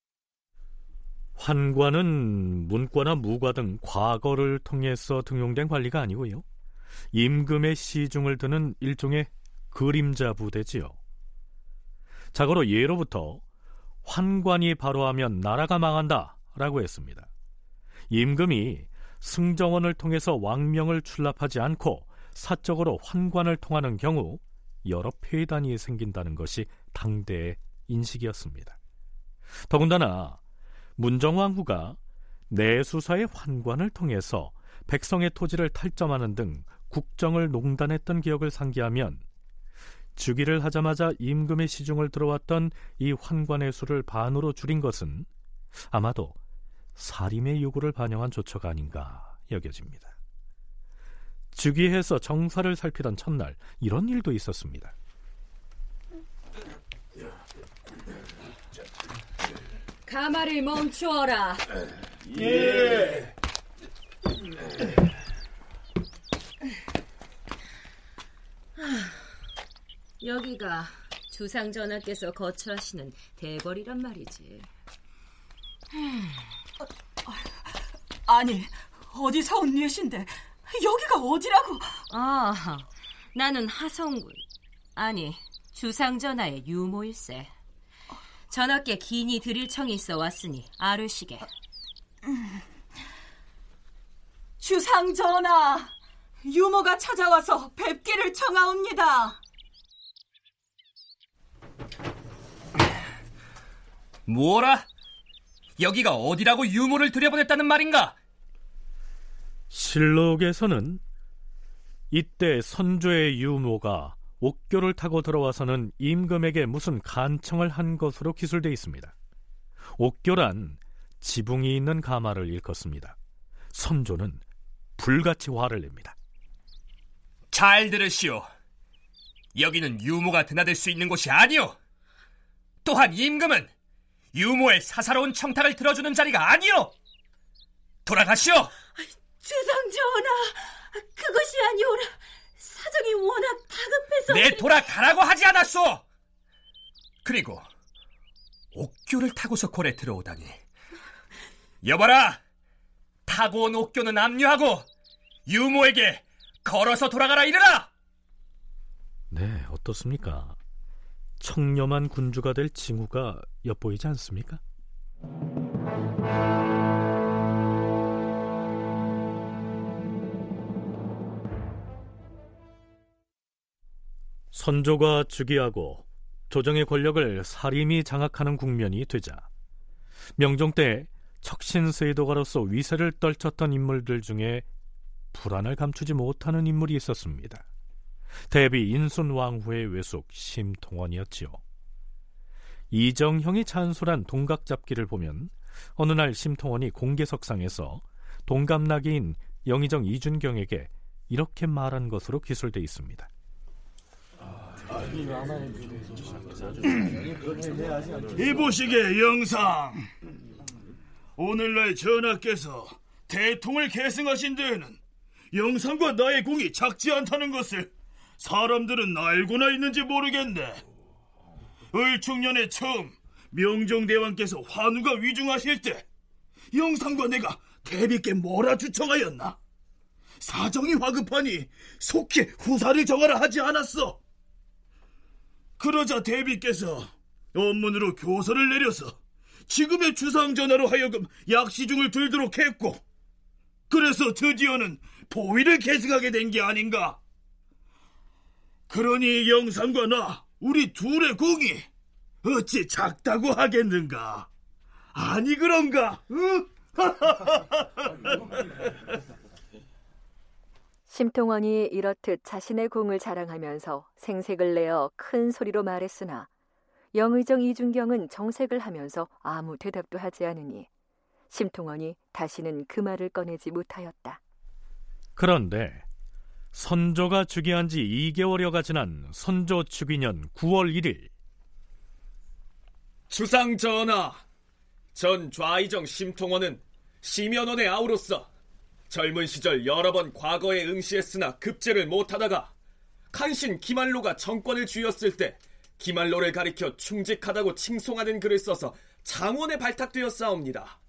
환관은 1.35 2.67
문과나 2.69 3.15
무과 3.15 3.53
등 3.53 3.77
과거를 3.83 4.59
통해서 4.61 5.21
등용된 5.21 5.69
관리가 5.69 6.01
아니고요. 6.01 6.43
임금의 7.13 7.77
시중을 7.77 8.39
드는 8.39 8.75
일종의 8.81 9.27
그림자 9.79 10.33
부대지요. 10.33 10.91
자고로 12.33 12.69
예로부터 12.69 13.41
환관이 14.03 14.75
바로하면 14.75 15.39
나라가 15.39 15.79
망한다 15.79 16.37
라고 16.57 16.83
했습니다. 16.83 17.29
임금이 18.11 18.89
승정원을 19.21 19.95
통해서 19.95 20.35
왕명을 20.35 21.03
출납하지 21.03 21.61
않고 21.61 22.05
사적으로 22.33 22.99
환관을 23.05 23.57
통하는 23.59 23.97
경우 23.97 24.41
여러 24.89 25.13
폐단이 25.21 25.79
생긴다는 25.79 26.35
것이 26.35 26.67
당대의 26.93 27.55
인식이었습니다. 27.87 28.77
더군다나 29.69 30.41
문정왕후가 30.97 31.97
내수사의 32.49 33.29
환관을 33.33 33.91
통해서 33.91 34.51
백성의 34.89 35.31
토지를 35.35 35.69
탈점하는 35.69 36.35
등 36.35 36.65
국정을 36.89 37.53
농단했던 37.53 38.23
기억을 38.23 38.51
상기하면 38.51 39.21
즉위를 40.19 40.65
하자마자 40.65 41.13
임금의 41.21 41.69
시중을 41.69 42.09
들어왔던 42.11 42.73
이 42.99 43.13
환관의 43.13 43.73
수를 43.73 44.03
반으로 44.03 44.53
줄인 44.53 44.81
것은 44.81 45.25
아마도 45.91 46.35
사림의 46.95 47.63
요구를 47.63 47.93
반영한 47.93 48.33
조처가 48.33 48.69
아닌가 48.69 49.39
여겨집니다. 49.51 50.17
즉위해서 51.53 52.19
정사를 52.19 52.75
살피던 52.75 53.17
첫날 53.17 53.55
이런 53.81 54.09
일도 54.09 54.33
있었습니다. 54.33 54.93
가마를 60.05 60.63
멈추어라. 60.63 61.57
예. 62.41 63.35
여기가 70.25 70.85
주상 71.31 71.71
전하께서 71.71 72.33
거처하시는 72.33 73.13
대궐이란 73.37 74.03
말이지. 74.03 74.61
아니, 78.27 78.65
어디서 79.15 79.59
온 79.59 79.75
뉘신데 79.75 80.27
여기가 80.83 81.21
어디라고? 81.21 81.79
아, 82.13 82.79
나는 83.35 83.69
하성군. 83.69 84.33
아니, 84.95 85.37
주상 85.73 86.19
전하의 86.19 86.67
유모일세. 86.67 87.49
전하께 88.51 88.97
긴이 88.99 89.41
드릴 89.41 89.69
청이 89.69 89.95
있어 89.95 90.17
왔으니 90.17 90.67
아르시게. 90.79 91.39
주상 94.59 95.15
전하, 95.15 95.89
유모가 96.45 96.99
찾아와서 96.99 97.71
뵙기를 97.77 98.33
청하옵니다. 98.33 99.41
뭐라? 104.29 104.87
여기가 105.81 106.15
어디라고 106.15 106.67
유모를 106.67 107.13
들여보냈다는 107.13 107.67
말인가? 107.67 108.15
실록에서는 109.69 110.99
이때 112.11 112.61
선조의 112.61 113.41
유모가 113.41 114.17
옥교를 114.41 114.95
타고 114.95 115.23
들어와서는 115.23 115.93
임금에게 115.99 116.67
무슨 116.67 117.01
간청을 117.01 117.69
한 117.69 117.97
것으로 117.97 118.33
기술되어 118.33 118.71
있습니다. 118.71 119.15
옥교란 119.99 120.79
지붕이 121.21 121.75
있는 121.77 122.01
가마를 122.01 122.49
일컫습니다. 122.49 123.17
선조는 123.73 124.41
불같이 124.97 125.51
화를 125.51 125.81
냅니다. 125.81 126.17
잘 127.51 127.91
들으시오. 127.91 128.43
여기는 129.59 130.03
유모가 130.03 130.47
드나들 130.47 130.75
수 130.75 130.91
있는 130.91 131.09
곳이 131.09 131.31
아니오. 131.31 131.75
또한 132.85 133.13
임금은 133.13 133.69
유모의 134.35 134.81
사사로운 134.81 135.33
청탁을 135.33 135.77
들어주는 135.77 136.13
자리가 136.15 136.53
아니오. 136.53 136.93
돌아가시오. 138.05 138.55
주상 139.41 139.91
전하, 139.91 141.07
그것이 141.15 141.57
아니오라. 141.71 142.03
사정이 142.59 143.15
워낙 143.15 143.59
다급해서. 143.69 144.33
내 144.35 144.57
돌아가라고 144.57 145.21
하지 145.23 145.45
않았소. 145.45 146.05
그리고 147.25 147.61
옥교를 148.75 149.35
타고서 149.35 149.71
골에 149.71 149.97
들어오다니. 149.97 150.45
여봐라. 151.87 152.41
타고 153.25 153.65
온 153.65 153.75
옥교는 153.75 154.17
압류하고 154.17 154.83
유모에게 155.47 156.25
걸어서 156.65 157.09
돌아가라 157.09 157.45
이르라. 157.45 157.91
네, 159.31 159.65
어떻습니까? 159.71 160.57
청렴한 161.39 162.09
군주가 162.09 162.53
될 162.53 162.71
징후가 162.71 163.41
엿보이지 163.65 164.07
않습니까? 164.09 164.59
선조가 174.51 175.25
즉위하고 175.29 176.05
조정의 176.49 176.85
권력을 176.87 177.45
사림이 177.45 178.05
장악하는 178.05 178.57
국면이 178.57 179.05
되자 179.05 179.37
명종 180.37 180.73
때 180.73 181.07
척신세도가로서 181.41 182.63
위세를 182.63 183.13
떨쳤던 183.13 183.73
인물들 183.73 184.21
중에 184.21 184.63
불안을 185.33 185.77
감추지 185.77 186.15
못하는 186.15 186.67
인물이 186.67 186.95
있었습니다. 186.97 187.65
대비 188.51 188.91
인순왕후의 188.91 189.87
외숙 189.87 190.27
심통원이었지요. 190.33 191.53
이정형이 192.91 193.65
찬술한 193.65 194.25
동각잡기를 194.25 195.07
보면 195.07 195.51
어느 195.95 196.13
날 196.13 196.35
심통원이 196.35 196.91
공개석상에서 196.91 198.01
동갑나기인 198.47 199.35
영의정 199.67 200.05
이준경에게 200.07 200.89
이렇게 201.29 201.67
말한 201.67 202.09
것으로 202.09 202.41
기술돼 202.41 202.81
있습니다. 202.81 203.29
이보시게 208.39 209.21
영상 209.21 209.93
오늘날 211.37 211.95
전하께서 211.95 212.87
대통을 213.29 213.89
계승하신 213.89 214.57
데에는 214.57 214.97
영상과 215.55 216.13
나의 216.13 216.43
공이 216.43 216.73
작지 216.73 217.13
않다는 217.13 217.51
것을 217.51 217.93
사람들은 218.39 219.17
알고나 219.17 219.71
있는지 219.73 220.03
모르겠네 220.03 220.73
을충년에 221.95 222.69
처음 222.69 223.11
명종대왕께서 223.51 224.61
환우가 224.63 225.15
위중하실 225.15 225.83
때 225.83 226.07
영상과 226.75 227.29
내가 227.29 227.59
대비께 227.85 228.35
뭐라 228.35 228.77
주청하였나? 228.77 229.59
사정이 230.41 230.95
화급하니 230.95 231.67
속히 231.99 232.43
후사를 232.59 233.05
정하라 233.07 233.41
하지 233.41 233.61
않았어. 233.61 234.21
그러자 235.79 236.23
대비께서 236.23 237.09
원문으로 237.55 238.15
교서를 238.15 238.69
내려서 238.69 239.19
지금의 239.67 240.15
주상전하로 240.15 240.87
하여금 240.89 241.27
약시중을 241.51 242.11
들도록 242.11 242.59
했고 242.59 242.97
그래서 243.89 244.35
드디어는 244.35 244.99
보위를 245.31 245.79
계승하게 245.79 246.31
된 246.31 246.51
게 246.51 246.61
아닌가? 246.61 247.21
그러니 248.89 249.49
영상과 249.51 250.07
나 250.07 250.45
우리 250.61 250.93
둘의 250.93 251.37
공이 251.37 251.73
어찌 252.45 252.87
작다고 252.87 253.53
하겠는가 253.53 254.49
아니 255.13 255.57
그런가 255.57 256.23
응? 256.31 256.69
심통원이 261.07 261.87
이렇듯 261.87 262.43
자신의 262.45 262.89
공을 262.89 263.19
자랑하면서 263.19 264.09
생색을 264.17 264.75
내어 264.75 265.11
큰 265.17 265.51
소리로 265.51 265.83
말했으나 265.83 266.49
영의정 267.15 267.63
이준경은 267.63 268.29
정색을 268.29 268.79
하면서 268.79 269.29
아무 269.43 269.77
대답도 269.77 270.19
하지 270.19 270.45
않으니 270.45 270.89
심통원이 271.49 272.17
다시는 272.33 272.85
그 272.87 273.01
말을 273.01 273.31
꺼내지 273.31 273.71
못하였다. 273.71 274.41
그런데 275.35 276.05
선조가 276.73 277.45
즉위한 277.45 277.89
지 277.89 277.99
2개월여가 278.01 278.85
지난 278.85 279.29
선조 279.33 279.83
즉위년 279.85 280.49
9월 280.55 280.95
1일 280.95 281.29
주상 283.29 283.77
전하, 283.77 284.35
전 285.13 285.51
좌이정 285.51 286.07
심통원은 286.07 286.81
심연원의 287.21 287.89
아우로서 287.89 288.51
젊은 289.09 289.47
시절 289.47 289.87
여러 289.87 290.13
번 290.13 290.33
과거에 290.33 290.85
응시했으나 290.87 291.59
급제를 291.59 292.07
못하다가 292.07 292.73
간신 293.33 293.81
기말로가 293.81 294.37
정권을 294.37 294.87
쥐었을 294.87 295.37
때 295.37 295.57
기말로를 295.99 296.53
가리켜 296.53 296.97
충직하다고 296.97 297.75
칭송하는 297.75 298.41
글을 298.41 298.59
써서 298.59 298.95
장원에 299.25 299.77
발탁되었사옵니다. 299.77 301.01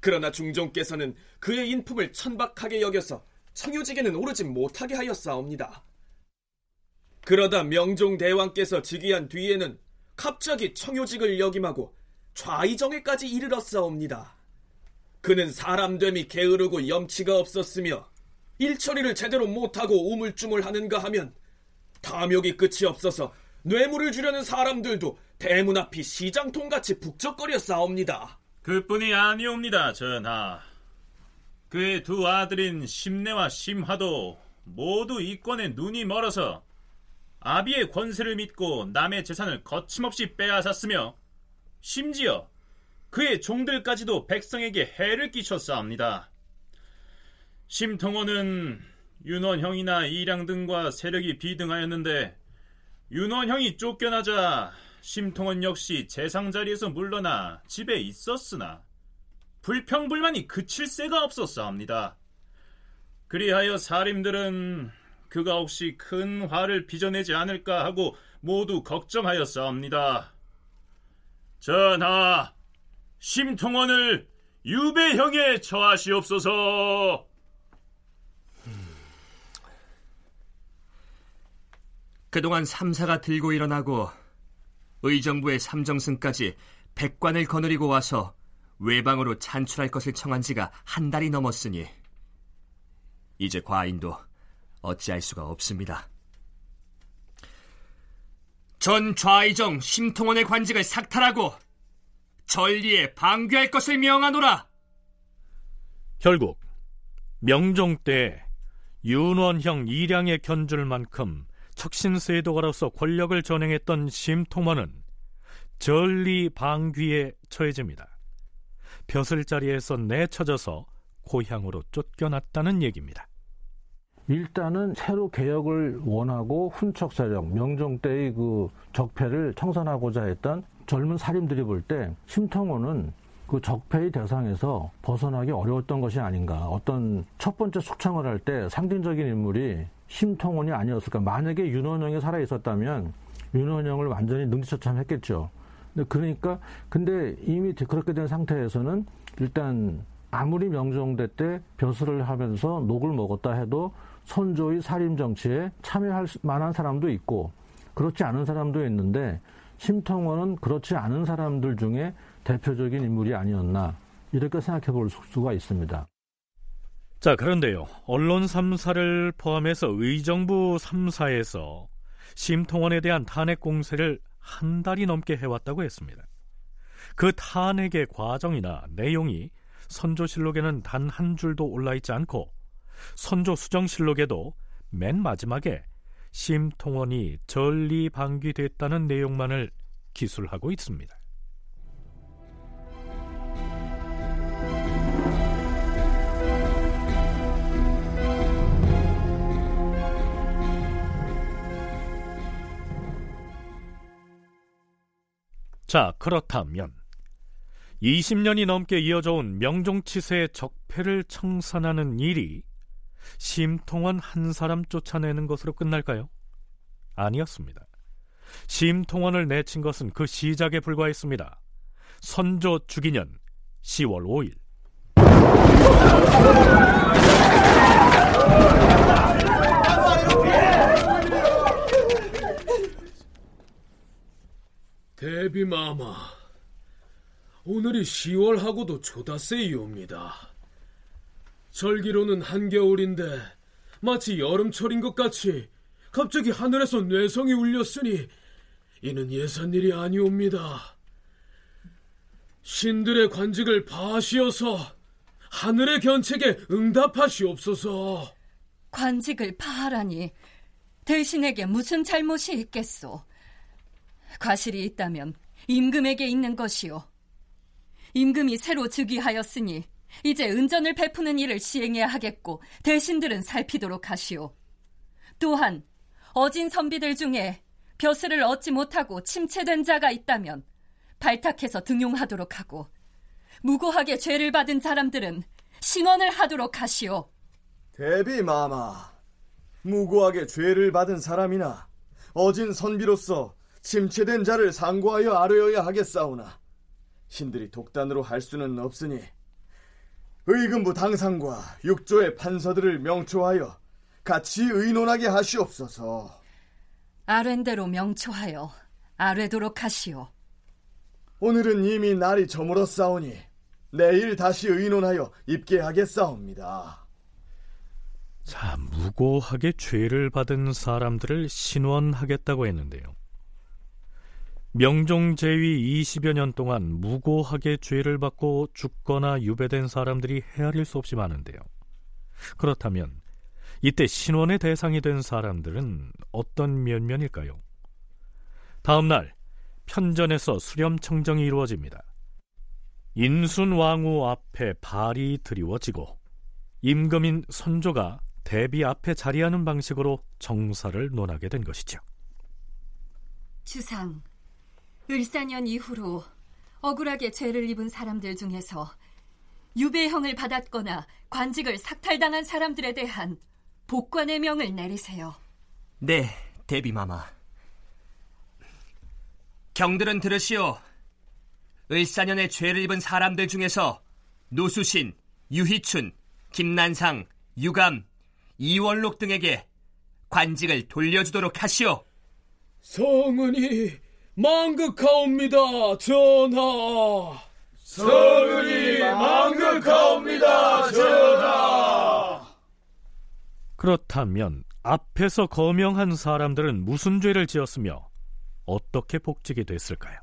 그러나 0.00 0.30
중종께서는 0.30 1.16
그의 1.40 1.70
인품을 1.70 2.12
천박하게 2.12 2.80
여겨서 2.80 3.24
청유직에는 3.58 4.14
오르지 4.14 4.44
못하게 4.44 4.94
하였사옵니다. 4.94 5.82
그러다 7.24 7.64
명종대왕께서 7.64 8.82
즉위한 8.82 9.28
뒤에는 9.28 9.76
갑자기 10.14 10.72
청유직을 10.74 11.40
역임하고 11.40 11.92
좌이정에까지 12.34 13.28
이르렀사옵니다. 13.28 14.36
그는 15.20 15.50
사람됨이 15.50 16.28
게으르고 16.28 16.86
염치가 16.86 17.36
없었으며 17.36 18.08
일처리를 18.58 19.16
제대로 19.16 19.48
못하고 19.48 20.12
우물쭈물하는가 20.12 21.00
하면 21.00 21.34
탐욕이 22.00 22.56
끝이 22.56 22.86
없어서 22.86 23.34
뇌물을 23.62 24.12
주려는 24.12 24.44
사람들도 24.44 25.18
대문 25.40 25.76
앞이 25.76 26.04
시장통같이 26.04 27.00
북적거려 27.00 27.58
싸웁니다. 27.58 28.38
그뿐이 28.62 29.12
아니옵니다, 29.12 29.92
전하. 29.94 30.67
그의 31.68 32.02
두 32.02 32.26
아들인 32.26 32.86
심내와 32.86 33.48
심하도 33.48 34.40
모두 34.64 35.20
이권에 35.20 35.68
눈이 35.68 36.04
멀어서 36.04 36.64
아비의 37.40 37.90
권세를 37.90 38.36
믿고 38.36 38.86
남의 38.92 39.24
재산을 39.24 39.62
거침없이 39.64 40.34
빼앗았으며 40.36 41.16
심지어 41.80 42.48
그의 43.10 43.40
종들까지도 43.40 44.26
백성에게 44.26 44.94
해를 44.98 45.30
끼쳤사옵니다. 45.30 46.30
심통원은 47.68 48.80
윤원형이나 49.24 50.06
이량 50.06 50.46
등과 50.46 50.90
세력이 50.90 51.38
비등하였는데 51.38 52.36
윤원형이 53.12 53.76
쫓겨나자 53.76 54.72
심통원 55.00 55.62
역시 55.62 56.06
재상 56.08 56.50
자리에서 56.50 56.90
물러나 56.90 57.62
집에 57.66 58.00
있었으나 58.00 58.82
불평불만이 59.68 60.46
그칠 60.48 60.86
새가 60.86 61.24
없었사옵니다. 61.24 62.16
그리하여 63.26 63.76
사림들은 63.76 64.90
그가 65.28 65.56
혹시 65.56 65.98
큰 65.98 66.48
화를 66.48 66.86
빚어내지 66.86 67.34
않을까 67.34 67.84
하고 67.84 68.16
모두 68.40 68.82
걱정하였사옵니다. 68.82 70.32
전하, 71.60 72.54
심통원을 73.18 74.26
유배형에 74.64 75.60
처하시옵소서. 75.60 77.28
그동안 82.30 82.64
삼사가 82.64 83.20
들고 83.20 83.52
일어나고 83.52 84.08
의정부의 85.02 85.58
삼정승까지 85.58 86.56
백관을 86.94 87.44
거느리고 87.44 87.86
와서 87.86 88.34
외방으로 88.78 89.38
찬출할 89.38 89.90
것을 89.90 90.12
청한 90.12 90.42
지가 90.42 90.70
한 90.84 91.10
달이 91.10 91.30
넘었으니 91.30 91.86
이제 93.38 93.60
과인도 93.60 94.16
어찌할 94.82 95.20
수가 95.20 95.46
없습니다. 95.46 96.08
전 98.78 99.14
좌의정 99.16 99.80
심통원의 99.80 100.44
관직을 100.44 100.84
삭탈하고 100.84 101.52
전리에 102.46 103.14
방귀할 103.14 103.70
것을 103.70 103.98
명하노라. 103.98 104.68
결국 106.18 106.60
명종 107.40 107.98
때 108.04 108.44
윤원형 109.04 109.88
이량의 109.88 110.40
견줄 110.40 110.84
만큼 110.84 111.46
척신세도가로서 111.74 112.90
권력을 112.90 113.40
전행했던 113.42 114.08
심통원은 114.08 115.04
전리 115.78 116.48
방귀에 116.48 117.32
처해집니다. 117.48 118.17
벼슬 119.08 119.42
자리에서 119.44 119.96
내쳐져서 119.96 120.84
고향으로 121.26 121.82
쫓겨났다는 121.90 122.82
얘기입니다. 122.82 123.26
일단은 124.28 124.92
새로 124.94 125.30
개혁을 125.30 126.02
원하고 126.04 126.68
훈척 126.68 127.14
세력, 127.14 127.46
명종 127.46 127.98
때의 128.00 128.34
그 128.34 128.68
적폐를 128.92 129.54
청산하고자 129.54 130.24
했던 130.24 130.62
젊은 130.86 131.16
사림들이 131.16 131.62
볼 131.62 131.82
때 131.82 132.14
심통원은 132.26 133.12
그 133.46 133.58
적폐의 133.62 134.10
대상에서 134.12 134.90
벗어나기 135.00 135.50
어려웠던 135.52 136.02
것이 136.02 136.20
아닌가. 136.20 136.66
어떤 136.68 137.24
첫 137.38 137.56
번째 137.56 137.80
숙청을 137.80 138.26
할 138.26 138.38
때 138.38 138.68
상징적인 138.68 139.26
인물이 139.26 139.86
심통원이 140.08 140.70
아니었을까. 140.70 141.20
만약에 141.20 141.66
윤원영이 141.66 142.20
살아 142.20 142.38
있었다면 142.40 143.14
윤원영을 143.54 144.08
완전히 144.08 144.44
능지처참했겠죠. 144.44 145.48
근데 145.98 146.08
그러니까 146.08 146.58
근데 146.88 147.34
이미 147.42 147.72
그렇게 147.72 148.12
된 148.12 148.26
상태에서는 148.26 149.06
일단 149.40 150.04
아무리 150.30 150.68
명종대 150.68 151.28
때 151.36 151.60
벼슬을 151.76 152.28
하면서 152.28 152.80
녹을 152.86 153.12
먹었다 153.12 153.52
해도 153.52 153.92
선조의 154.24 154.82
살인 154.82 155.16
정치에 155.16 155.70
참여할 155.82 156.26
만한 156.42 156.72
사람도 156.72 157.08
있고 157.10 157.50
그렇지 157.94 158.22
않은 158.24 158.44
사람도 158.44 158.84
있는데 158.86 159.40
심통원은 159.78 160.56
그렇지 160.56 160.94
않은 160.94 161.24
사람들 161.24 161.76
중에 161.76 162.14
대표적인 162.44 163.02
인물이 163.02 163.34
아니었나 163.34 163.94
이렇게 164.32 164.60
생각해 164.60 164.92
볼 164.92 165.08
수가 165.08 165.52
있습니다. 165.52 166.06
자, 167.20 167.34
그런데요. 167.34 167.86
언론 168.06 168.42
3사를 168.42 169.32
포함해서 169.38 169.88
의정부 169.90 170.76
3사에서 170.78 171.86
심통원에 172.36 173.00
대한 173.00 173.24
탄핵 173.24 173.60
공세를 173.60 174.20
한 174.38 174.82
달이 174.82 175.06
넘게 175.06 175.36
해왔다고 175.36 175.82
했습니다. 175.82 176.26
그 177.14 177.32
탄핵의 177.32 178.06
과정이나 178.06 178.84
내용이 178.90 179.50
선조실록에는 179.88 180.82
단 180.82 181.08
한 181.08 181.36
줄도 181.36 181.66
올라있지 181.66 182.12
않고 182.12 182.52
선조 183.14 183.56
수정실록에도 183.56 184.54
맨 184.90 185.20
마지막에 185.20 185.84
심통원이 186.32 187.38
전리 187.46 188.10
방귀됐다는 188.10 189.06
내용만을 189.06 189.70
기술하고 190.14 190.70
있습니다. 190.72 191.17
자, 205.88 206.12
그렇다면 206.18 206.92
20년이 208.02 208.66
넘게 208.66 209.00
이어져 209.00 209.32
온 209.32 209.58
명종치세의 209.58 210.50
적폐를 210.50 211.24
청산하는 211.24 212.20
일이 212.20 212.62
심통원 213.38 214.18
한 214.18 214.52
사람 214.52 214.84
쫓아내는 214.84 215.46
것으로 215.46 215.72
끝날까요? 215.72 216.28
아니었습니다. 217.16 217.86
심통원을 218.66 219.48
내친 219.48 219.80
것은 219.80 220.10
그 220.10 220.26
시작에 220.26 220.80
불과했습니다. 220.80 221.58
선조 222.20 222.78
주기년 222.86 223.38
10월 223.82 224.24
5일. 224.26 224.52
대비마마, 235.18 236.14
오늘이 237.64 238.02
10월하고도 238.02 239.02
조다세이옵니다. 239.02 240.32
절기로는 241.72 242.40
한겨울인데 242.40 243.24
마치 244.00 244.38
여름철인 244.38 245.00
것 245.00 245.16
같이 245.16 245.68
갑자기 246.12 246.50
하늘에서 246.50 247.00
뇌성이 247.00 247.52
울렸으니 247.52 248.28
이는 249.02 249.32
예산 249.32 249.74
일이 249.74 249.92
아니옵니다. 249.92 250.96
신들의 252.62 253.28
관직을 253.30 253.86
파하시어서 253.86 254.78
하늘의 255.50 255.98
견책에 255.98 256.58
응답하시옵소서. 256.70 258.32
관직을 258.92 259.56
파하라니 259.56 260.30
대신에게 261.04 261.66
무슨 261.66 262.04
잘못이 262.04 262.52
있겠소? 262.60 263.26
과실이 264.40 264.84
있다면 264.84 265.34
임금에게 265.66 266.26
있는 266.26 266.56
것이오. 266.56 267.02
임금이 268.14 268.56
새로 268.56 268.88
즉위하였으니 268.88 269.84
이제 270.24 270.50
은전을 270.50 270.94
베푸는 270.94 271.38
일을 271.38 271.60
시행해야 271.60 272.06
하겠고 272.06 272.62
대신들은 272.82 273.42
살피도록 273.42 274.10
하시오. 274.10 274.54
또한 275.38 275.84
어진 276.32 276.68
선비들 276.68 277.16
중에 277.16 277.62
벼슬을 277.98 278.42
얻지 278.42 278.70
못하고 278.70 279.22
침체된 279.22 279.84
자가 279.84 280.10
있다면 280.10 280.64
발탁해서 281.18 281.80
등용하도록 281.80 282.58
하고 282.58 282.86
무고하게 283.62 284.18
죄를 284.18 284.52
받은 284.52 284.80
사람들은 284.80 285.42
신원을 285.80 286.30
하도록 286.30 286.80
하시오. 286.80 287.28
대비 287.92 288.42
마마, 288.42 289.12
무고하게 289.82 290.46
죄를 290.46 290.92
받은 290.92 291.18
사람이나 291.18 291.88
어진 292.34 292.72
선비로서 292.72 293.57
침체된 293.88 294.44
자를 294.44 294.70
상고하여 294.70 295.32
아뢰어야 295.32 295.86
하겠사오나 295.86 296.60
신들이 297.28 297.70
독단으로 297.70 298.20
할 298.20 298.42
수는 298.42 298.78
없으니 298.78 299.18
의금부 300.46 300.92
당상과 300.92 301.58
육조의 301.84 302.36
판서들을 302.36 302.98
명초하여 302.98 303.78
같이 304.24 304.64
의논하게 304.64 305.28
하시옵소서. 305.28 306.38
아랜대로 307.24 307.86
명초하여 307.86 308.70
아뢰도록 309.16 309.82
하시오. 309.82 310.28
오늘은 311.40 311.86
이미 311.86 312.14
날이 312.14 312.46
저물었사오니 312.46 313.38
내일 313.92 314.36
다시 314.36 314.68
의논하여 314.68 315.32
입게 315.46 315.80
하겠사옵니다. 315.80 317.06
자, 318.44 318.76
무고하게 318.76 319.72
죄를 319.78 320.28
받은 320.28 320.74
사람들을 320.74 321.48
신원하겠다고 321.48 322.66
했는데요. 322.66 323.17
명종제위 324.78 326.02
20여 326.02 326.34
년 326.34 326.52
동안 326.52 327.00
무고하게 327.00 327.78
죄를 327.78 328.16
받고 328.18 328.68
죽거나 328.74 329.42
유배된 329.42 329.88
사람들이 329.88 330.40
헤아릴 330.54 330.84
수 330.84 330.98
없이 330.98 331.16
많은데요. 331.16 331.58
그렇다면 332.56 333.20
이때 333.82 334.06
신원의 334.06 334.60
대상이 334.60 335.00
된 335.00 335.20
사람들은 335.20 336.12
어떤 336.30 336.84
면면일까요? 336.84 337.60
다음 338.82 339.08
날 339.08 339.34
편전에서 339.86 340.60
수렴 340.60 340.96
청정이 340.96 341.44
이루어집니다. 341.44 342.00
인순 343.16 343.72
왕후 343.72 344.26
앞에 344.28 344.74
발이 344.74 345.38
드리워지고 345.42 346.16
임금인 346.82 347.46
선조가 347.48 348.20
대비 348.44 348.84
앞에 348.84 349.14
자리하는 349.14 349.64
방식으로 349.64 350.22
정사를 350.38 351.10
논하게 351.10 351.48
된 351.48 351.64
것이죠. 351.64 351.98
주상, 353.64 354.22
을사년 355.10 355.66
이후로 355.66 356.24
억울하게 356.80 357.30
죄를 357.30 357.68
입은 357.70 357.88
사람들 357.88 358.36
중에서 358.36 358.94
유배형을 359.76 360.34
받았거나 360.34 361.06
관직을 361.30 361.78
삭탈당한 361.78 362.44
사람들에 362.44 362.92
대한 362.92 363.38
복관의 363.86 364.38
명을 364.40 364.74
내리세요. 364.74 365.34
네, 365.98 366.28
대비마마. 366.66 367.24
경들은 369.74 370.20
들으시오. 370.20 370.78
을사년에 371.90 372.48
죄를 372.48 372.82
입은 372.82 373.00
사람들 373.00 373.48
중에서 373.48 374.02
노수신, 374.50 375.14
유희춘, 375.50 376.12
김난상, 376.52 377.26
유감, 377.56 378.04
이원록 378.58 379.18
등에게 379.18 379.66
관직을 380.28 380.88
돌려주도록 380.88 381.62
하시오. 381.62 382.04
성은이 382.82 384.07
망극하옵니다, 384.38 385.98
전하. 385.98 387.42
성은이 387.78 389.00
망극하옵니다, 389.00 390.92
전하. 390.92 392.46
그렇다면 393.74 394.62
앞에서 394.84 395.48
거명한 395.48 396.14
사람들은 396.14 396.84
무슨 396.84 397.20
죄를 397.20 397.48
지었으며 397.48 398.08
어떻게 398.64 399.18
복직이 399.18 399.64
됐을까요? 399.64 400.20